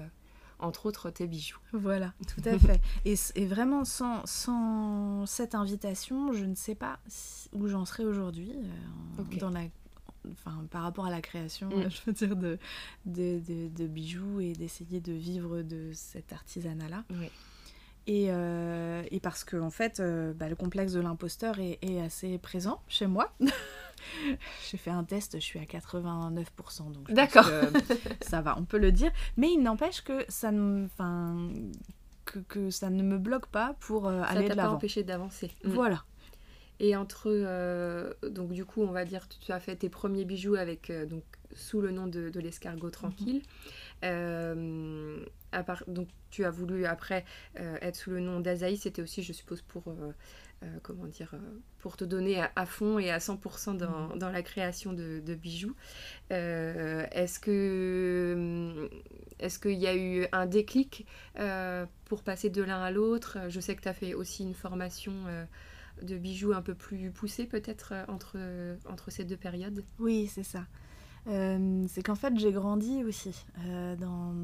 [0.61, 1.59] entre autres tes bijoux.
[1.73, 2.81] Voilà, tout à fait.
[3.05, 6.99] Et, vraiment, sans, sans, cette invitation, je ne sais pas
[7.53, 8.53] où j'en serais aujourd'hui
[9.39, 9.65] dans la
[10.33, 11.91] enfin, par rapport à la création, mm.
[11.91, 12.59] je veux dire, de,
[13.07, 17.05] de, bijoux et d'essayer de vivre de cet artisanat-là.
[18.07, 22.39] Et, euh, et, parce que, en fait, euh, bah, le complexe de l'imposteur est, assez
[22.39, 23.33] présent chez moi.
[24.71, 27.49] J'ai fait un test, je suis à 89%, donc D'accord.
[28.21, 29.11] ça va, on peut le dire.
[29.39, 30.87] Mais il n'empêche que ça ne,
[32.27, 34.49] que, que, ça ne me bloque pas pour euh, aller de l'avant.
[34.49, 35.51] Ça t'a pas empêché d'avancer.
[35.65, 36.05] Voilà,
[36.81, 40.57] et entre, euh, donc du coup, on va dire, tu as fait tes premiers bijoux
[40.57, 41.23] avec, donc,
[41.55, 43.43] sous le nom de, l'escargot tranquille.
[44.05, 47.25] Euh, à part, donc tu as voulu après
[47.57, 49.85] être sous le nom d'Azaï, c'était aussi, je suppose, pour,
[50.83, 51.35] comment dire,
[51.79, 54.19] pour te donner à, fond et à 100% dans, mhm.
[54.19, 55.77] dans, la création de, de bijoux.
[56.31, 58.91] est-ce que
[59.39, 61.07] est-ce qu'il y a eu un déclic
[62.07, 63.39] pour passer de l'un à l'autre?
[63.49, 65.13] Je sais que tu as fait aussi une formation
[66.03, 68.39] de bijoux un peu plus poussés peut-être euh, entre,
[68.91, 70.67] entre ces deux périodes Oui, c'est ça.
[71.27, 73.35] Euh, c'est qu'en fait j'ai grandi aussi
[73.67, 74.35] euh, dans,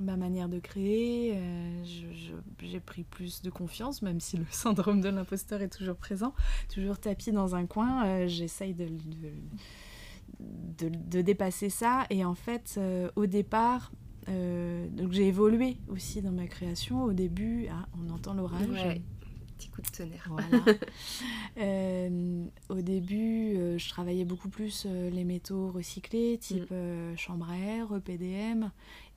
[0.00, 1.38] ma manière de créer.
[2.58, 6.34] j'ai pris plus de confiance, même si le syndrome de l'imposteur est toujours présent,
[6.72, 8.26] toujours tapis dans un coin.
[8.26, 8.88] J'essaye de,
[10.38, 12.06] de, de, dépasser ça.
[12.08, 12.80] Et en fait,
[13.14, 13.92] au départ,
[14.26, 17.04] donc j'ai évolué aussi dans ma création.
[17.04, 19.00] Au début, ah, on entend l'orage
[19.68, 20.30] coup de tonnerre.
[21.58, 27.16] Euh, au début, euh, je travaillais beaucoup plus euh, les métaux recyclés, type mm.
[27.16, 28.70] chambre à air, EPDM,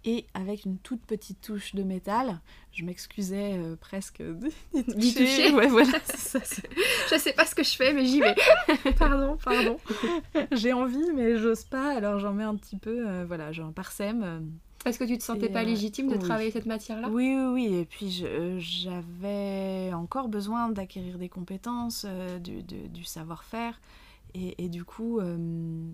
[0.04, 2.42] et avec une toute petite touche de métal.
[2.72, 4.22] Je m'excusais presque
[4.74, 5.54] d'y toucher.
[5.54, 6.40] Ouais, voilà, ça,
[7.12, 8.36] je sais pas ce que je fais, mais j'y vais.
[8.98, 9.78] pardon, pardon.
[10.52, 14.52] J'ai envie, mais j'ose pas, alors j'en mets un petit peu, voilà, j'en parsème
[14.86, 17.10] est-ce que tu te sentais pas euh, légitime de travailler cette matière-là?
[17.10, 17.76] Oui, oui, oui.
[17.76, 23.80] Et puis euh, j'avais encore besoin d'acquérir des compétences, euh, du, savoir-faire.
[24.36, 25.20] Et, du coup,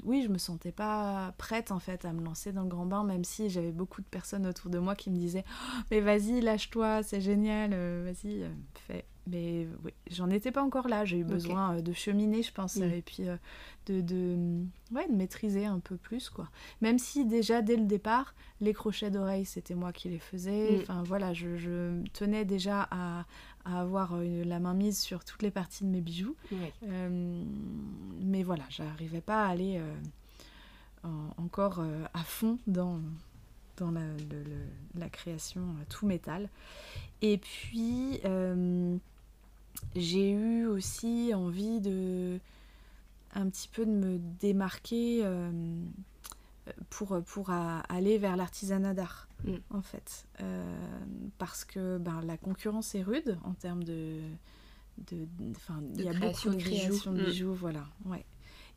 [0.05, 3.03] oui, je me sentais pas prête en fait à me lancer dans le grand bain,
[3.03, 6.39] même si j'avais beaucoup de personnes autour de moi qui me disaient oh, Mais vas-y,
[6.39, 7.71] lâche-toi, c'est génial,
[8.05, 8.45] vas-y,
[8.87, 9.03] fais.
[9.27, 11.03] Mais oui, j'en étais pas encore là.
[11.03, 12.83] J'ai eu besoin de cheminer, je pense, mm.
[12.83, 13.25] et puis
[13.89, 14.37] de, de,
[14.91, 16.49] ouais, de maîtriser un peu plus, quoi.
[16.81, 20.77] Même si déjà, dès le départ, les crochets d'oreilles, c'était moi qui les faisais.
[20.77, 20.81] Mm.
[20.81, 23.25] Enfin, voilà, je, tenais déjà à,
[23.65, 26.35] avoir la main mise sur toutes les parties de mes bijoux.
[26.87, 27.43] Euh,
[28.21, 29.79] mais voilà, j'arrivais pas à aller
[31.05, 32.99] euh, encore euh, à fond dans,
[33.77, 34.01] dans la,
[34.95, 36.49] la création tout métal.
[37.21, 38.21] Et puis,
[39.95, 42.39] j'ai eu aussi envie de
[43.33, 45.23] un petit peu de me démarquer
[46.89, 49.55] pour, pour aller vers l'artisanat d'art, mm.
[49.71, 50.27] en fait.
[51.37, 54.19] parce que ben, la concurrence est rude en termes de...
[55.11, 55.27] de,
[55.95, 57.85] il y a beaucoup de création de bijoux, voilà.
[58.05, 58.25] Ouais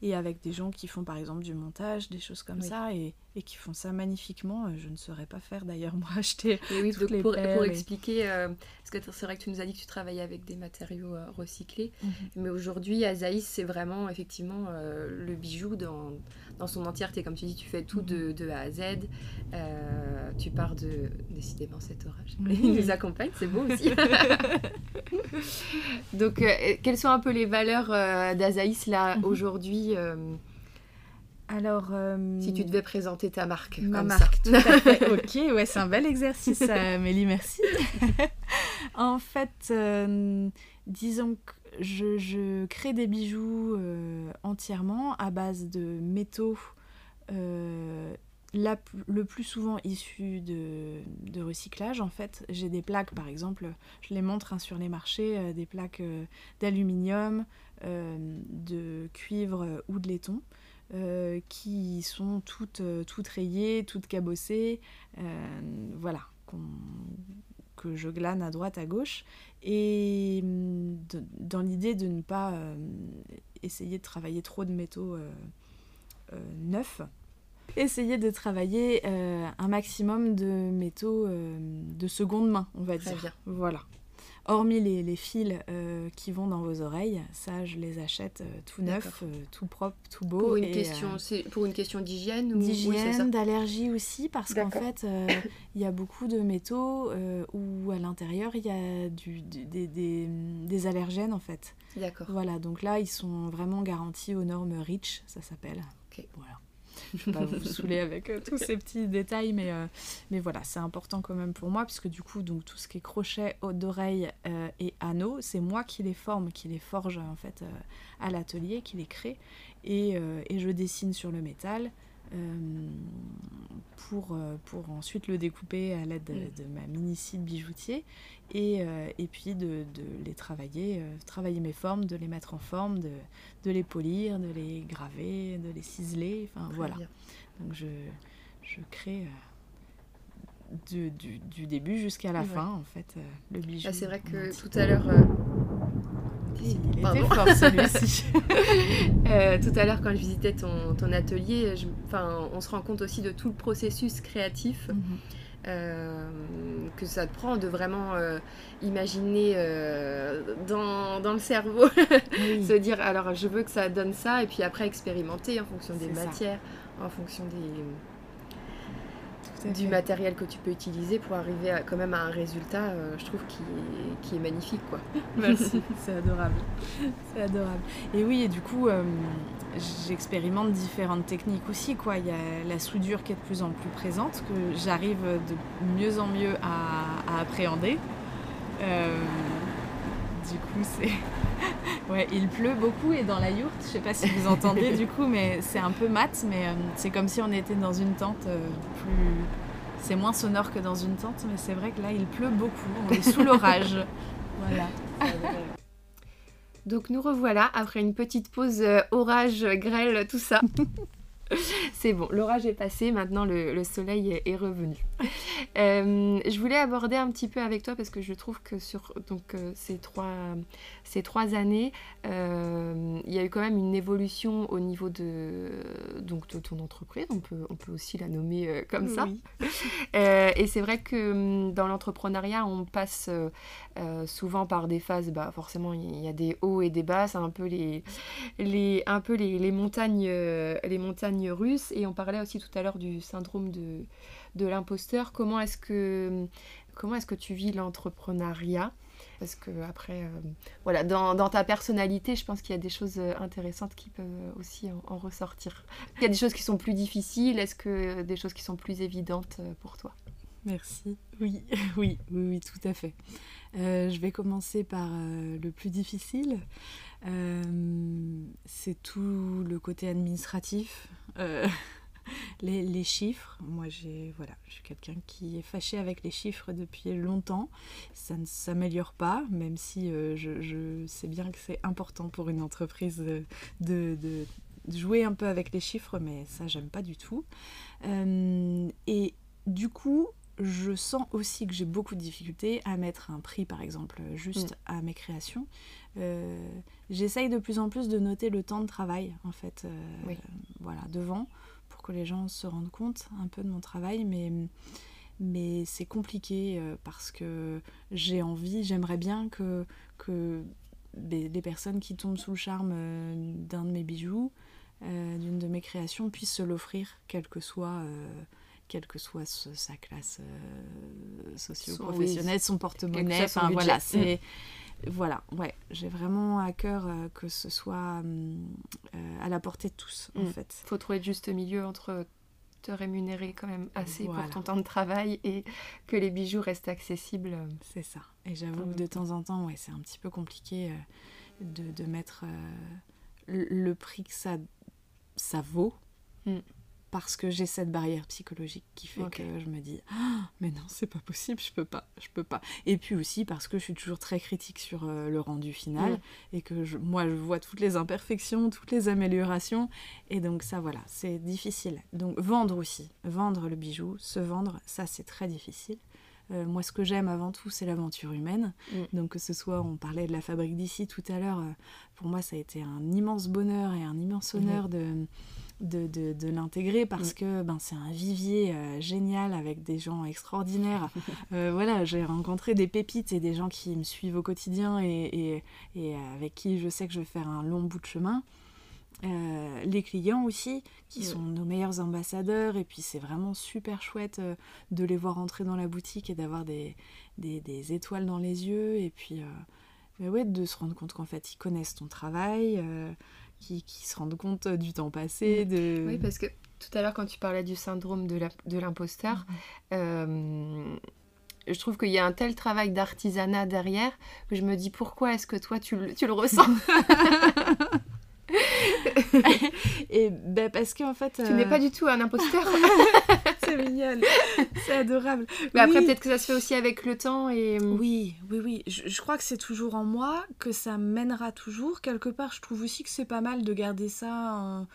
[0.03, 3.15] et avec des gens qui font par exemple du montage, des choses comme ça, et,
[3.37, 4.67] et, qui font ça magnifiquement.
[4.67, 8.29] Euh, je ne saurais pas faire d'ailleurs, moi, acheter oui, toutes les pour, pour expliquer,
[8.29, 10.57] euh, parce que c'est vrai que tu nous as dit que tu travaillais avec des
[10.57, 12.13] matériaux euh, recyclés, mhm.
[12.37, 16.13] mais aujourd'hui, Azaïs, c'est vraiment effectivement le bijou dans,
[16.59, 17.23] dans son entièreté.
[17.23, 18.33] Comme tu dis, tu fais tout de, mhm.
[18.33, 18.81] de A à Z.
[20.39, 21.11] tu pars de...
[21.31, 22.37] Décidément, cet orage.
[22.63, 23.91] Il nous accompagne, c'est beau aussi.
[26.13, 26.45] Donc,
[26.83, 27.89] quelles sont un peu les valeurs
[28.37, 29.25] d'Azaïs là, mhm.
[29.25, 29.95] aujourd'hui
[31.53, 35.13] Alors, euh, si tu devais présenter ta marque, ma marque, tout à fait.
[35.13, 37.61] ok, ouais, c'est un bel exercice, Amélie, merci.
[38.95, 40.49] en fait, euh,
[40.87, 43.79] disons que je, crée des bijoux
[44.43, 46.59] entièrement à base de métaux.
[47.29, 48.17] le
[49.25, 51.03] plus souvent issus de,
[51.43, 52.47] recyclage en fait.
[52.49, 53.67] J'ai des plaques par exemple,
[54.01, 56.03] je les montre hein, sur les marchés, des plaques
[56.61, 57.45] d'aluminium,
[57.85, 58.17] euh,
[58.49, 60.41] de cuivre ou de laiton.
[60.95, 64.79] Euh, qui sont toutes, euh, toutes rayées, toutes cabossées,
[65.95, 66.21] voilà,
[67.77, 69.25] que je glane à droite, à gauche,
[69.63, 72.53] et dans l'idée de ne pas
[73.63, 75.17] essayer de travailler trop de métaux
[76.59, 77.01] neufs,
[77.77, 83.35] essayer de travailler un maximum de métaux de seconde main, on va dire.
[83.47, 83.81] Voilà.
[84.47, 88.61] Hormis les, les fils euh, qui vont dans vos oreilles, ça je les achète euh,
[88.67, 90.39] tout neuf, euh, tout propre, tout beau.
[90.41, 95.07] Pour une, question, c'est pour une question d'hygiène D'hygiène, d'allergie aussi, parce qu'en fait,
[95.75, 97.13] il y a beaucoup de métaux
[97.53, 101.75] où à l'intérieur il y a du, des, des, des, allergènes en fait.
[101.97, 102.27] D'accord.
[102.31, 105.83] Voilà, donc là ils sont vraiment garantis aux normes REACH, ça s'appelle.
[106.11, 106.27] Ok.
[106.37, 106.59] Voilà.
[107.15, 109.87] Je ne vais pas vous saouler avec euh, tous ces petits détails, mais, euh,
[110.31, 112.99] mais voilà, c'est important quand même pour moi, puisque du coup, donc, tout ce qui
[112.99, 117.37] est crochet, d'oreille euh, et anneaux, c'est moi qui les forme, qui les forge en
[117.37, 117.65] fait
[118.21, 119.39] à l'atelier, qui les crée,
[119.85, 120.17] et,
[120.49, 121.91] et, je dessine sur le métal.
[123.97, 128.05] Pour, pour ensuite le découper à l'aide de, ma mini site bijoutier
[128.53, 128.85] et,
[129.19, 133.11] et puis de, de, les travailler, travailler mes formes, de les mettre en forme, de,
[133.65, 136.97] de les polir, de les graver, de les ciseler, enfin voilà.
[137.61, 137.87] Donc je,
[138.63, 143.21] je crée euh, du, du, du, début jusqu'à la fin en fait euh,
[143.53, 143.89] le bijou.
[143.89, 145.09] Ah, c'est vrai que tout à l'heure...
[145.09, 145.23] Euh,
[146.63, 148.25] il était fort celui-ci.
[148.35, 151.87] tout à l'heure, quand je visitais ton, ton atelier, je,
[152.53, 154.89] on se rend compte aussi de tout le processus créatif.
[154.89, 155.19] Mhm.
[155.69, 156.29] Euh,
[156.97, 158.41] que ça te prend de vraiment euh,
[158.83, 161.87] imaginer euh, dans, dans, le cerveau,
[162.33, 165.95] se dire alors je veux que ça donne ça, et puis après expérimenter en fonction
[165.95, 166.59] des matières,
[167.01, 167.85] en fonction des,
[169.71, 173.15] du matériel que tu peux utiliser pour arriver à, quand même à un résultat, euh,
[173.19, 174.81] je trouve, qui est, qui est magnifique.
[174.91, 174.99] Quoi.
[175.37, 176.55] Merci, c'est adorable.
[177.35, 177.81] C'est adorable.
[178.15, 179.03] Et oui, et du coup, euh,
[180.09, 181.95] j'expérimente différentes techniques aussi.
[181.95, 182.19] Quoi.
[182.19, 186.01] Il y a la soudure qui est de plus en plus présente, que j'arrive de
[186.01, 187.99] mieux en mieux à, appréhender.
[188.83, 189.17] Euh,
[190.51, 191.11] du coup, c'est.
[192.13, 195.07] ouais, il pleut beaucoup et dans la yourte, je sais pas si vous entendez du
[195.07, 198.15] coup, mais c'est un peu mat, mais euh, c'est comme si on était dans une
[198.15, 198.69] tente euh,
[199.03, 199.45] plus.
[200.01, 202.73] C'est moins sonore que dans une tente, mais c'est vrai que là, il pleut beaucoup.
[203.09, 203.97] On est sous l'orage.
[204.67, 204.89] voilà.
[206.87, 210.61] Donc nous revoilà après une petite pause euh, orage, grêle, tout ça.
[212.03, 214.97] C'est bon, l'orage est passé, maintenant le, soleil est, revenu.
[215.79, 219.15] Euh, je voulais aborder un petit peu avec toi parce que je trouve que sur
[219.29, 220.35] donc, euh, ces, trois,
[221.03, 221.93] ces trois années,
[222.27, 225.71] euh, il y a eu quand même une évolution au niveau de,
[226.21, 229.27] donc, de ton entreprise, on peut, on peut aussi la nommer comme ça.
[230.13, 233.31] et c'est vrai que hum, dans l'entrepreneuriat, on passe
[234.27, 237.39] souvent par des phases, bah, forcément il y a des hauts et des bas, c'est
[237.39, 238.03] un peu les,
[238.59, 241.51] les, un peu les, les montagnes, les montagnes
[241.93, 244.05] Et on parlait aussi tout à l'heure du syndrome de,
[244.55, 245.33] de l'imposteur.
[245.33, 246.47] Comment est-ce que,
[246.95, 248.93] comment est-ce que tu vis l'entrepreneuriat?
[249.39, 250.29] Parce que après, euh,
[250.85, 254.09] voilà, dans, dans, ta personnalité, je pense qu'il y a des choses euh, intéressantes qui
[254.11, 254.27] peuvent
[254.57, 255.85] aussi en, ressortir.
[256.17, 257.59] Il y a des choses qui sont plus difficiles.
[257.59, 260.13] Est-ce que des choses qui sont plus évidentes euh, pour toi?
[260.65, 261.17] Merci.
[261.41, 261.63] Oui,
[261.97, 263.15] oui, oui, oui, tout à fait.
[263.75, 266.61] je vais commencer par le plus difficile.
[268.65, 271.09] C'est tout le côté administratif.
[271.39, 271.69] Euh,
[272.63, 277.15] les, chiffres, moi j'ai voilà, je suis quelqu'un qui est fâché avec les chiffres depuis
[277.15, 277.69] longtemps.
[278.15, 282.63] Ça ne s'améliore pas, même si euh, je, sais bien que c'est important pour une
[282.63, 283.45] entreprise de,
[283.81, 284.47] de,
[284.89, 287.45] jouer un peu avec les chiffres, mais ça j'aime pas du tout.
[288.05, 289.35] Euh, et
[289.67, 293.81] du coup, je sens aussi que j'ai beaucoup de difficultés à mettre un prix, par
[293.83, 294.77] exemple, juste mm.
[294.87, 295.67] à mes créations.
[296.19, 296.59] Euh,
[297.11, 299.87] j'essaye de plus en plus de noter le temps de travail, en fait,
[300.81, 301.47] voilà, devant
[302.03, 304.53] que les gens se rendent compte un peu de mon travail, mais,
[305.41, 309.87] mais c'est compliqué euh, parce que j'ai envie, j'aimerais bien que,
[310.19, 310.63] que
[311.29, 314.53] les, personnes qui tombent sous le charme euh, d'un de mes bijoux,
[315.03, 318.03] euh, d'une de mes créations, puissent se l'offrir, quelle que soit
[318.93, 320.41] quelle que soit sa classe
[321.57, 323.45] socio-professionnelle, son porte-monnaie.
[323.45, 324.39] Enfin voilà, c'est
[325.07, 328.69] voilà, ouais, j'ai vraiment à cœur euh, que ce soit hum,
[329.15, 330.53] euh, à la portée de tous, en mm.
[330.53, 330.83] fait.
[330.87, 332.27] Faut trouver le juste milieu entre
[332.83, 335.63] te rémunérer quand même assez pour ton temps de travail et
[336.09, 337.57] que les bijoux restent accessibles.
[337.95, 338.21] C'est ça.
[338.45, 340.95] Et j'avoue que de temps en temps, ouais, c'est un petit peu compliqué euh,
[341.61, 342.45] de, de, mettre
[343.47, 344.57] le prix que ça,
[345.37, 345.95] ça vaut.
[346.47, 346.59] Mm
[347.13, 350.81] parce que j'ai cette barrière psychologique qui fait que je me dis ah, mais non
[350.89, 352.63] c'est pas possible je peux pas je peux pas.
[352.87, 356.19] Et puis aussi parce que je suis toujours très critique sur euh, le rendu final
[356.55, 359.91] et que moi je vois toutes les imperfections toutes les améliorations
[360.31, 362.03] et donc ça voilà c'est difficile.
[362.15, 365.99] Donc vendre aussi vendre le bijou se vendre ça c'est très difficile.
[366.51, 368.73] Euh, moi, ce que j'aime avant tout, c'est l'aventure humaine.
[368.93, 369.17] Mm.
[369.17, 371.71] Donc, que ce soit, on parlait de la fabrique d'ici tout à l'heure, euh,
[372.17, 375.27] pour moi, ça a été un immense bonheur et un immense honneur de,
[375.83, 377.35] de, de, l'intégrer parce mm.
[377.35, 381.11] que ben, c'est un vivier euh, génial avec des gens extraordinaires.
[381.53, 385.63] Euh, voilà, j'ai rencontré des pépites et des gens qui me suivent au quotidien et,
[385.95, 388.43] et, avec qui je sais que je vais faire un long bout de chemin.
[389.25, 391.25] Euh, les clients aussi, qui mm.
[391.25, 394.41] sont nos meilleurs ambassadeurs, et puis c'est vraiment super chouette
[394.91, 396.97] de les voir entrer dans la boutique et d'avoir des,
[397.39, 399.43] des, des, étoiles dans les yeux, et puis
[400.21, 402.83] ouais, de se rendre compte qu'en fait ils connaissent ton travail,
[403.63, 405.65] qui, se rendent compte du temps passé.
[405.65, 405.69] Mm.
[405.69, 406.05] De...
[406.07, 409.55] Oui, parce que tout à l'heure, quand tu parlais du syndrome de l'imposteur, mm.
[409.95, 410.97] euh,
[411.67, 414.13] je trouve qu'il y a un tel travail d'artisanat derrière
[414.49, 416.67] que je me dis pourquoi est-ce que toi tu le, tu le ressens?
[420.11, 421.43] Et ben parce qu'en fait.
[421.45, 422.65] Tu n'es pas du tout un imposteur.
[423.77, 424.21] c'est génial.
[424.87, 425.47] C'est adorable.
[425.75, 427.49] Mais après, peut-être que ça se fait aussi avec le temps.
[427.49, 427.79] et...
[427.79, 428.83] Euh, oui, oui, oui.
[428.87, 432.01] Je, crois que c'est toujours en moi, que ça mènera toujours.
[432.01, 434.87] Quelque part, je trouve aussi que c'est pas mal de garder ça.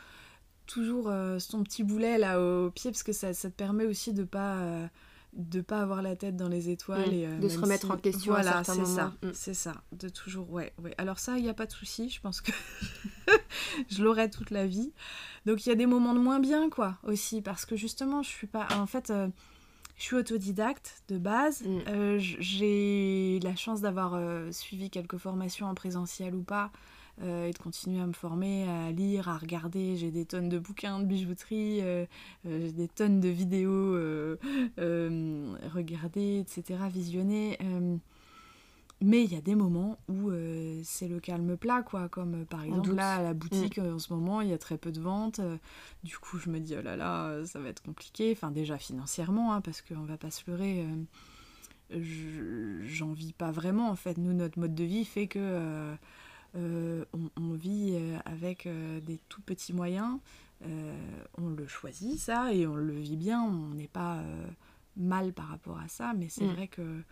[0.66, 4.13] toujours euh, son petit boulet là au pied parce que ça, ça te permet aussi
[4.13, 4.88] de pas euh,
[5.34, 8.60] de pas avoir la tête dans les étoiles et de se remettre en question voilà,
[8.60, 9.30] à certains c'est ça mm.
[9.34, 12.20] c'est ça de toujours ouais ouais alors ça il n'y a pas de souci je
[12.22, 12.52] pense que
[13.90, 14.94] je l'aurai toute la vie
[15.48, 18.28] donc il y a des moments de moins bien, quoi, aussi, parce que justement, je
[18.28, 18.68] suis pas.
[18.78, 19.30] En fait, euh,
[19.96, 21.62] je suis autodidacte de base.
[21.62, 21.80] Mm.
[21.88, 26.70] Euh, j'ai la chance d'avoir euh, suivi quelques formations en présentiel ou pas.
[27.22, 29.96] Et de continuer à me former, à lire, à regarder.
[29.96, 31.82] J'ai des tonnes de bouquins de bijouterie,
[32.46, 33.94] j'ai des tonnes de vidéos
[34.78, 37.58] regarder, etc., visionner.
[39.00, 42.10] Mais il y a des moments où euh, c'est le calme plat, quoi.
[42.10, 43.86] Comme euh, par exemple là, à la boutique, mm.
[43.86, 45.40] euh, en ce moment, il y a très peu de ventes.
[46.04, 48.32] du coup, je me dis, oh là là, ça va être compliqué.
[48.32, 50.84] Enfin, déjà financièrement, hein, parce qu'on va pas se leurrer.
[51.92, 54.18] J'en vis pas vraiment, en fait.
[54.18, 55.96] Nous, notre mode de vie fait que
[56.56, 58.68] on, vit avec
[59.06, 60.20] des tout petits moyens.
[60.64, 63.44] on le choisit, ça, et on le vit bien.
[63.44, 64.22] On n'est pas
[64.96, 66.14] mal par rapport à ça.
[66.14, 66.54] Mais c'est mm.
[66.54, 67.04] vrai que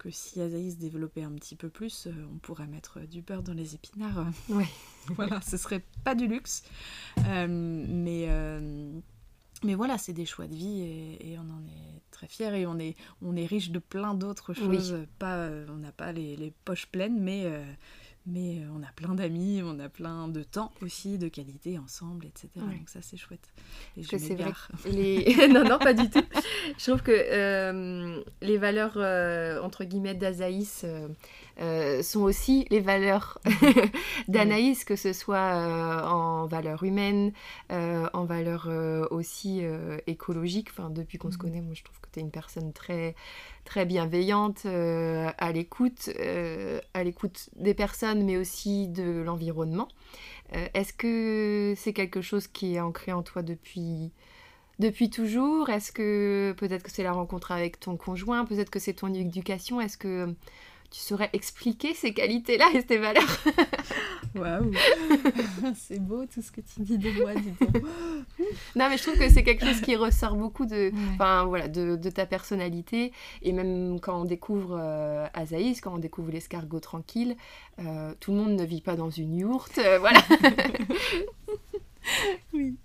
[0.00, 3.52] que si Azaïs développait un petit peu plus, euh, on pourrait mettre du beurre dans
[3.52, 4.26] les épinards.
[4.48, 4.64] Oui.
[5.14, 6.64] voilà, ce serait pas du luxe.
[7.26, 8.98] Euh, mais, euh,
[9.62, 10.80] mais voilà, c'est des choix de vie
[11.20, 14.54] et, on en est très fiers et on est, on est riche de plein d'autres
[14.54, 14.96] choses.
[15.18, 17.44] Pas, on n'a pas les, les, poches pleines, mais
[18.30, 22.26] mais euh, on a plein d'amis, on a plein de temps aussi, de qualité ensemble,
[22.26, 22.48] etc.
[22.56, 23.48] Donc ça, c'est chouette.
[23.96, 24.52] Et je c'est vrai.
[24.86, 25.48] Les...
[25.48, 26.22] non, non, pas du tout.
[26.78, 30.84] Je trouve que euh, les valeurs, euh, entre guillemets, d'Azaïs
[32.02, 33.38] sont aussi les valeurs
[34.28, 37.32] d'Anaïs, que ce soit en valeurs humaines,
[37.70, 38.68] en valeurs
[39.10, 39.62] aussi
[40.06, 40.68] écologiques.
[40.70, 41.40] Enfin, depuis qu'on se mm.
[41.40, 43.14] connaît, moi, je trouve que tu es une personne très
[43.64, 49.88] très bienveillante, euh, à l'écoute, euh, à l'écoute des personnes, mais aussi de l'environnement.
[50.56, 54.10] Euh, est-ce que c'est quelque chose qui est ancré en toi depuis,
[54.78, 55.70] depuis toujours?
[55.70, 58.44] Est-ce que peut-être que c'est la rencontre avec ton conjoint?
[58.44, 59.80] Peut-être que c'est ton éducation?
[59.80, 60.34] Est-ce que
[60.90, 63.40] tu saurais expliquer ces qualités-là et ces valeurs
[64.34, 64.72] Waouh
[65.74, 67.82] C'est beau tout ce que tu dis de moi, dis donc.
[68.76, 71.96] non, mais je trouve que c'est quelque chose qui ressort beaucoup de, enfin voilà, de,
[71.96, 73.12] de, ta personnalité.
[73.42, 77.36] Et même quand on découvre euh, Azaïs, quand on découvre l'escargot tranquille,
[77.78, 79.78] euh, tout le monde ne vit pas dans une yourte.
[79.78, 80.20] Euh, voilà.
[82.52, 82.76] oui,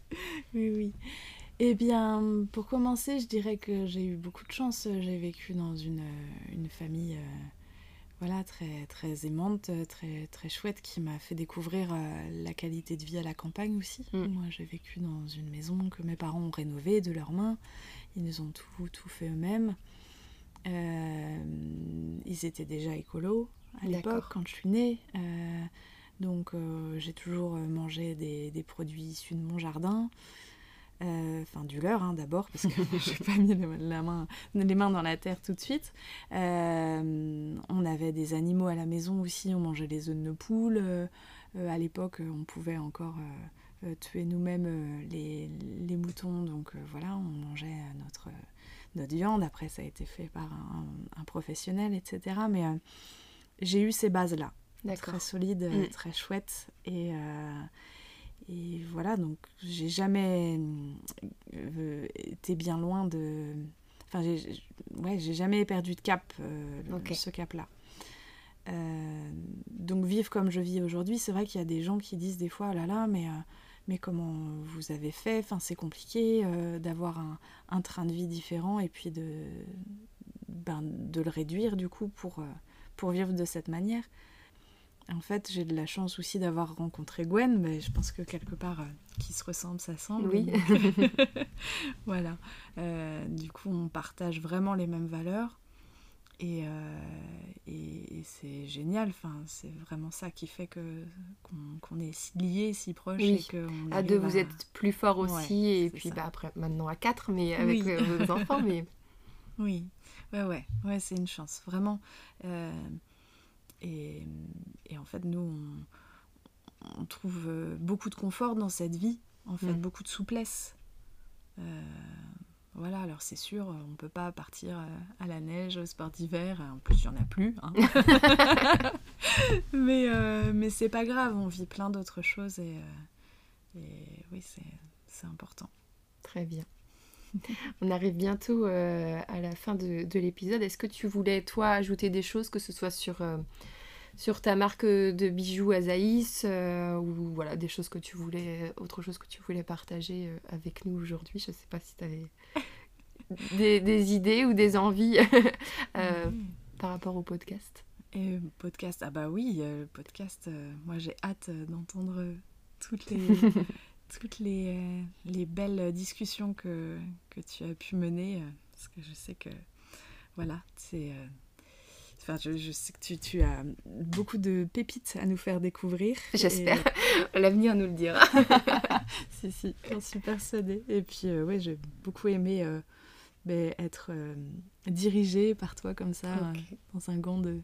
[0.53, 0.93] oui, oui.
[1.59, 4.87] Eh bien, pour commencer, je dirais que j'ai eu beaucoup de chance.
[4.99, 6.03] J'ai vécu dans une,
[6.51, 7.17] une famille
[8.25, 13.03] voilà, très, très aimante, très, très chouette, qui m'a fait découvrir euh, la qualité de
[13.03, 14.03] vie à la campagne aussi.
[14.13, 14.25] Mm.
[14.25, 17.55] Moi, j'ai vécu dans une maison que mes parents ont rénovée de leurs mains.
[18.15, 19.75] Ils nous ont tout, tout fait eux-mêmes.
[20.65, 21.37] Euh,
[22.25, 23.47] ils étaient déjà écolos
[23.83, 24.97] à l'époque, quand je suis née.
[25.13, 25.65] Euh,
[26.19, 26.53] donc,
[26.97, 30.09] j'ai toujours mangé des, des, produits issus de mon jardin.
[31.01, 34.75] Euh, enfin du leur hein, d'abord parce que je n'ai pas mis la main, les
[34.75, 35.93] mains dans la terre tout de suite.
[36.31, 40.35] Euh, on avait des animaux à la maison aussi, on mangeait les œufs de nos
[40.35, 40.79] poules.
[40.81, 41.07] Euh,
[41.55, 43.15] à l'époque, on pouvait encore
[43.99, 45.49] tuer nous-mêmes les,
[45.87, 48.27] les, moutons, donc voilà, on mangeait notre,
[48.95, 49.41] notre viande.
[49.41, 50.85] Après, ça a été fait par un,
[51.15, 52.41] un professionnel, etc.
[52.49, 52.63] Mais
[53.61, 54.51] j'ai eu ces bases-là,
[54.97, 55.89] très solides, mm.
[55.91, 57.13] très chouettes et
[58.47, 60.59] et voilà, donc j'ai jamais
[61.55, 63.53] euh, été bien loin de.
[64.07, 64.61] Enfin, j'ai
[64.97, 66.81] ouais, jamais perdu de cap, euh,
[67.11, 67.67] ce cap-là.
[68.67, 69.31] Euh,
[69.69, 72.37] donc vivre comme je vis aujourd'hui, c'est vrai qu'il y a des gens qui disent
[72.37, 73.25] des fois, oh là là, mais,
[73.87, 74.33] mais comment
[74.63, 75.39] vous avez fait?
[75.39, 76.43] Enfin, c'est compliqué
[76.79, 77.39] d'avoir un,
[77.69, 79.43] un, train de vie différent et puis de,
[80.49, 82.43] ben, de le réduire du coup pour,
[82.95, 84.03] pour vivre de cette manière.
[85.13, 88.55] En fait, j'ai de la chance aussi d'avoir rencontré Gwen, mais je pense que quelque
[88.55, 88.85] part, euh,
[89.19, 90.29] qui se ressemble, ça semble.
[90.29, 90.51] Oui.
[92.07, 92.37] voilà.
[92.79, 95.59] Euh, du coup, on partage vraiment les mêmes valeurs.
[96.39, 96.99] Et, euh,
[97.67, 101.05] et, c'est génial, enfin, c'est vraiment ça qui fait que
[101.43, 103.21] qu'on est si liés, si proches.
[103.21, 103.47] Oui.
[103.53, 107.31] Et à deux, vous êtes plus forts aussi, et puis bah, après, maintenant à quatre,
[107.31, 108.61] mais avec vos enfants.
[108.61, 108.85] Mais...
[109.59, 109.85] Oui,
[110.33, 112.01] ouais, ouais, ouais c'est une chance, vraiment.
[113.85, 115.85] Et, en fait, nous,
[116.81, 119.79] on, trouve euh, beaucoup de confort dans cette vie, en fait, mm.
[119.79, 120.75] beaucoup de souplesse.
[121.59, 121.81] Euh,
[122.73, 124.87] voilà, alors c'est sûr, on ne peut pas partir euh,
[125.19, 127.55] à la neige, au sport d'hiver, en plus il n'y en a plus.
[127.61, 127.73] Hein.
[129.73, 130.09] mais
[130.53, 132.81] mais c'est pas grave, on vit plein d'autres choses et,
[133.77, 134.43] et oui,
[135.07, 135.69] c'est important.
[136.21, 136.65] Très bien.
[137.81, 140.61] On arrive bientôt euh, à la fin de, l'épisode.
[140.61, 143.37] Est-ce que tu voulais, toi, ajouter des choses, que ce soit sur, euh,
[144.15, 149.01] sur ta marque de bijoux Azaïs euh, ou voilà, des choses que tu voulais, autre
[149.01, 151.39] chose que tu voulais partager avec nous aujourd'hui?
[151.39, 152.25] Je ne sais pas si tu avais
[153.81, 155.17] des, idées ou des envies
[155.95, 156.47] mhm.
[156.79, 157.83] par rapport au podcast.
[158.13, 160.49] Et podcast, ah bah oui, le podcast,
[160.85, 162.23] moi j'ai hâte d'entendre
[162.79, 163.19] toutes les
[164.09, 166.97] toutes les, euh, les, belles discussions que,
[167.29, 169.49] que, tu as pu mener, euh, parce que je sais que,
[170.35, 171.11] voilà, c'est...
[171.11, 171.25] Euh,
[172.21, 176.17] enfin, je, je, sais que tu, tu, as beaucoup de pépites à nous faire découvrir.
[176.33, 176.83] J'espère.
[177.33, 178.23] L'avenir nous le dira.
[179.31, 180.83] si, si, j'en suis persuadée.
[180.87, 182.65] Et puis, oui, j'ai beaucoup aimé
[183.45, 184.11] ben, être
[184.87, 186.27] dirigée par toi comme ça,
[186.93, 187.61] dans un gant de,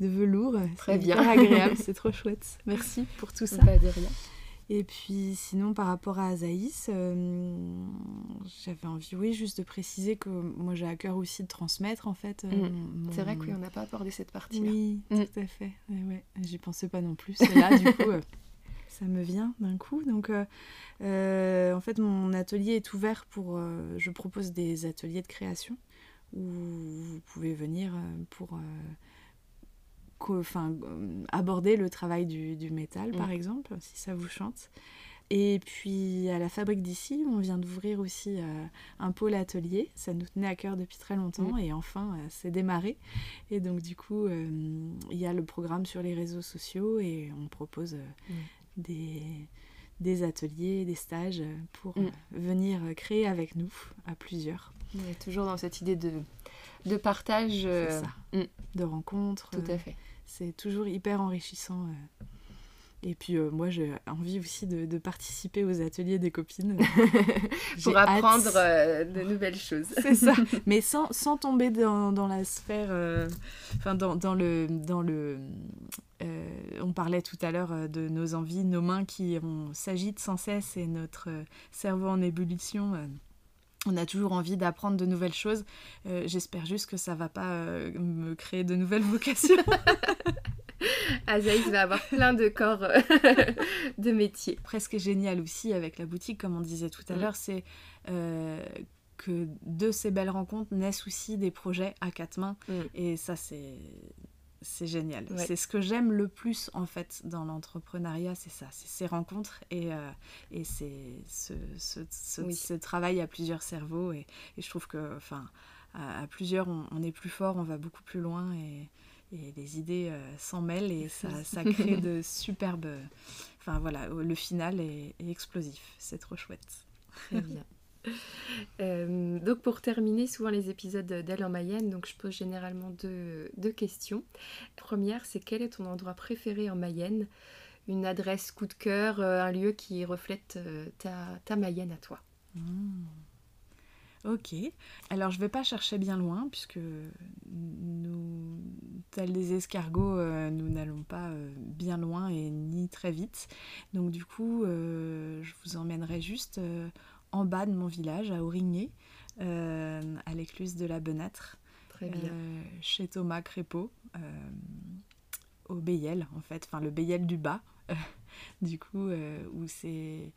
[0.00, 0.56] de velours.
[0.76, 1.16] Très bien.
[1.16, 2.58] agréable, c'est trop chouette.
[2.66, 3.58] Merci pour tout ça.
[3.58, 4.08] Pas de rien.
[4.70, 7.86] Et puis sinon par rapport à Azaïs, euh,
[8.64, 12.12] j'avais envie, oui, juste de préciser que moi j'ai à cœur aussi de transmettre en
[12.12, 12.44] fait.
[12.44, 13.10] Euh, mm.
[13.12, 14.70] C'est vrai qu'on n'a pas abordé cette partie-là.
[14.70, 15.24] Oui, mm.
[15.24, 15.72] tout à fait.
[15.88, 17.40] Ouais, J'y pensais pas non plus.
[17.40, 18.20] Et là, du coup, euh,
[18.88, 20.02] ça me vient d'un coup.
[20.04, 23.58] Donc en fait, mon atelier est ouvert pour.
[23.96, 25.78] je propose des ateliers de création
[26.34, 27.94] où vous pouvez venir
[28.28, 28.60] pour
[30.28, 33.32] enfin, euh, aborder le travail du, métal, par mm.
[33.32, 34.70] exemple, si ça vous chante.
[35.30, 38.64] Et puis à la fabrique d'ici, on vient d'ouvrir aussi euh,
[38.98, 39.90] un pôle atelier.
[39.94, 41.58] Ça nous tenait à cœur depuis très longtemps mm.
[41.58, 42.96] et enfin euh, c'est démarré.
[43.50, 47.46] Et donc du coup, il y a le programme sur les réseaux sociaux et on
[47.48, 48.34] propose mm.
[48.78, 49.22] des,
[50.00, 51.42] des, ateliers, des stages
[51.74, 51.94] pour
[52.30, 53.72] venir créer avec nous
[54.06, 54.72] à plusieurs.
[54.96, 56.12] On est toujours dans cette idée de,
[56.86, 57.64] de partage.
[57.64, 59.50] De rencontres.
[59.50, 59.96] Tout à fait
[60.28, 61.86] c'est toujours hyper enrichissant.
[61.86, 62.24] Euh.
[63.02, 66.76] Et puis euh, moi j'ai envie aussi de, participer aux ateliers des copines.
[67.82, 69.86] Pour apprendre euh, de nouvelles choses.
[70.02, 70.34] C'est ça.
[70.66, 72.90] Mais sans, sans tomber dans, dans, la sphère...
[73.76, 74.66] Enfin dans, dans, le...
[74.68, 75.38] Dans le
[76.80, 79.38] on parlait tout à l'heure de nos envies, nos mains qui
[79.72, 81.28] s'agitent sans cesse et notre
[81.70, 83.08] cerveau en ébullition
[83.88, 85.64] on a toujours envie d'apprendre de nouvelles choses.
[86.06, 89.56] Euh, j'espère juste que ça va pas euh, me créer de nouvelles vocations.
[91.26, 93.00] Azaïs va avoir plein de corps euh,
[93.98, 94.58] de métier.
[94.62, 97.20] Presque génial aussi avec la boutique, comme on disait tout à mm.
[97.20, 97.64] l'heure, c'est
[98.08, 98.64] euh,
[99.16, 102.56] que de ces belles rencontres naissent aussi des projets à quatre mains.
[102.68, 102.72] Mm.
[102.94, 103.78] Et ça, c'est
[104.60, 105.26] c'est génial.
[105.36, 109.62] C'est ce que j'aime le plus en fait dans l'entrepreneuriat, c'est ça, c'est ces rencontres
[109.70, 110.10] et, euh,
[110.50, 112.00] et c'est ce, ce,
[112.50, 115.46] ce, travail à plusieurs cerveaux et, et je trouve que enfin
[115.94, 118.88] à, plusieurs on, est plus fort, on va beaucoup plus loin et,
[119.32, 122.88] et les idées euh, s'en mêlent et ça, ça, crée de superbes.
[123.60, 126.86] Enfin voilà, le final est, est explosif, c'est trop chouette.
[127.30, 127.64] Très bien.
[128.80, 133.72] Euh, donc pour terminer, souvent les épisodes d'Elle en Mayenne, donc je pose généralement deux,
[133.76, 134.22] questions.
[134.76, 137.26] première, c'est quel est ton endroit préféré en Mayenne?
[137.86, 142.20] Une adresse coup de cœur, euh, un lieu qui reflète euh, ta, Mayenne à toi.
[142.54, 143.04] Mmh.
[144.24, 144.54] Ok.
[145.10, 146.80] Alors je vais pas chercher bien loin puisque
[147.46, 148.58] nous,
[149.10, 153.48] tels des escargots, nous n'allons pas bien loin et ni très vite.
[153.94, 156.60] Donc du coup, je vous emmènerai juste
[157.32, 158.90] en bas de mon village, à Aurigné,
[159.40, 161.58] euh, à l'écluse de la Benâtre,
[162.02, 164.20] euh, chez Thomas Crépeau, euh,
[165.68, 167.60] au Béyel, en fait, enfin le Béyel du bas,
[168.62, 169.08] du coup,
[169.52, 170.32] où c'est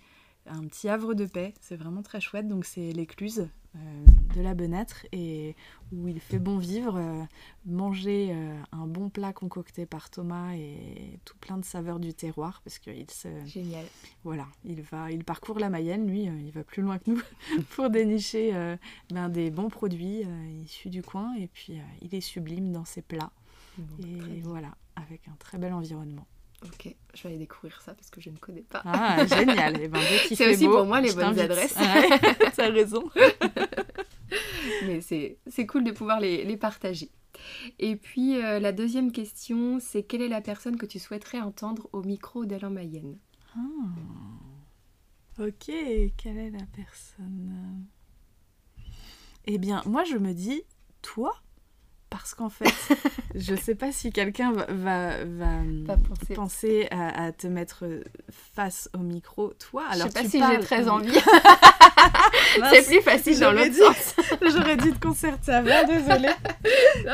[0.48, 4.54] un petit havre de paix, c'est vraiment très chouette, donc c'est l'écluse euh, de la
[4.54, 5.56] Benâtre et
[5.94, 7.24] où il fait bon vivre, euh,
[7.66, 12.62] manger euh, un bon plat concocté par Thomas et tout plein de saveurs du terroir
[12.66, 13.86] parce qu'il se génial.
[14.26, 17.22] Voilà il va il parcourt la Mayenne lui il va plus loin que nous
[17.70, 18.52] pour dénicher
[19.10, 20.26] ben, des bons produits
[20.64, 21.34] issus du coin.
[21.36, 23.32] Et puis il est sublime dans ses plats.
[24.00, 26.28] Et voilà avec un très bel environnement.
[26.64, 28.82] Ok, je vais aller découvrir ça parce que je ne connais pas.
[28.86, 29.80] Ah, génial.
[29.82, 30.00] Eh ben,
[30.34, 31.76] c'est aussi pour moi les bonnes adresses.
[32.54, 33.04] Tu as raison.
[34.86, 37.10] Mais c'est cool de pouvoir les, les partager.
[37.80, 41.90] Et puis euh, la deuxième question, c'est quelle est la personne que tu souhaiterais entendre
[41.94, 43.18] au micro d'Alain Mayenne?
[43.56, 43.62] Ah.
[45.40, 45.72] Ok,
[46.18, 47.86] quelle est la personne?
[49.46, 50.62] Eh bien, moi je me dis,
[51.02, 51.34] toi
[52.12, 52.72] parce qu'en fait,
[53.36, 55.96] je sais pas si quelqu'un va, va,
[56.36, 57.86] penser, à, te mettre
[58.54, 59.84] face au micro, toi.
[59.90, 61.18] Alors je sais pas si j'ai très envie.
[62.72, 64.16] c'est plus facile dans l'autre sens.
[64.42, 66.34] J'aurais dû te concerter avant, désolée.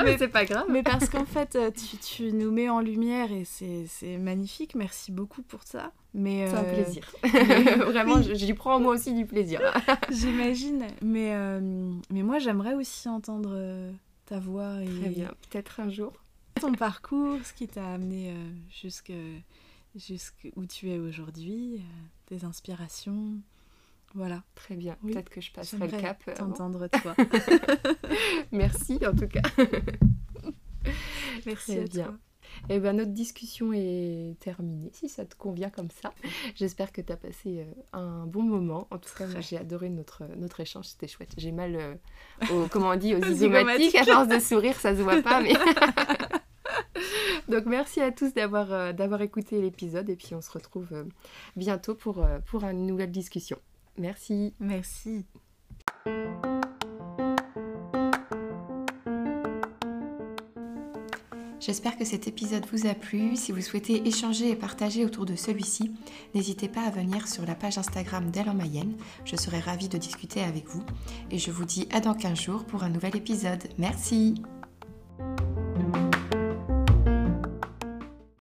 [0.03, 0.65] mais, c'est pas grave.
[0.67, 4.73] Mais parce qu'en fait, euh, tu, tu, nous mets en lumière et c'est magnifique.
[4.73, 5.91] Merci beaucoup pour ça.
[6.15, 7.07] C'est un euh, plaisir.
[7.85, 9.61] Vraiment, j'y prends moi aussi du plaisir.
[10.09, 10.87] J'imagine.
[11.03, 11.59] Mais, euh,
[12.09, 13.55] mais moi, j'aimerais aussi entendre
[14.27, 14.81] ta voix.
[14.83, 14.99] Et...
[14.99, 16.13] Très bien, peut-être un jour.
[16.59, 19.13] Ton parcours, ce qui t'a amené euh, jusqu'à
[20.55, 21.81] où tu es aujourd'hui, euh,
[22.27, 23.35] tes inspirations.
[24.13, 24.43] Voilà.
[24.55, 24.97] Très bien.
[25.01, 26.21] Peut-être que je passerai le cap.
[26.27, 27.15] Euh, t'entendre toi.
[28.51, 29.41] Merci en tout cas.
[31.45, 32.05] Merci à bien.
[32.05, 32.17] toi.
[32.69, 36.13] Et eh ben, notre discussion est terminée, si ça te convient comme ça.
[36.55, 38.87] J'espère que tu as passé euh, un bon moment.
[38.91, 41.33] En tout cas, j'ai adoré notre, notre échange, c'était chouette.
[41.37, 41.95] J'ai mal, euh,
[42.51, 43.95] aux, comment on dit, aux isomatiques.
[43.95, 45.53] À force de sourire, ça se voit pas, mais...
[47.47, 51.05] Donc merci à tous d'avoir euh, d'avoir écouté l'épisode et puis on se retrouve
[51.55, 53.57] bientôt pour, pour une nouvelle discussion.
[53.97, 54.53] Merci.
[54.59, 55.25] Merci.
[61.67, 63.35] J'espère que cet épisode vous a plu.
[63.35, 65.91] Si vous souhaitez échanger et partager autour de celui-ci,
[66.33, 68.95] n'hésitez pas à venir sur la page Instagram d'Elle en Mayenne.
[69.25, 70.85] Je serai ravie de discuter avec vous.
[71.29, 73.67] Et je vous dis à dans 15 jours pour un nouvel épisode.
[73.77, 74.35] Merci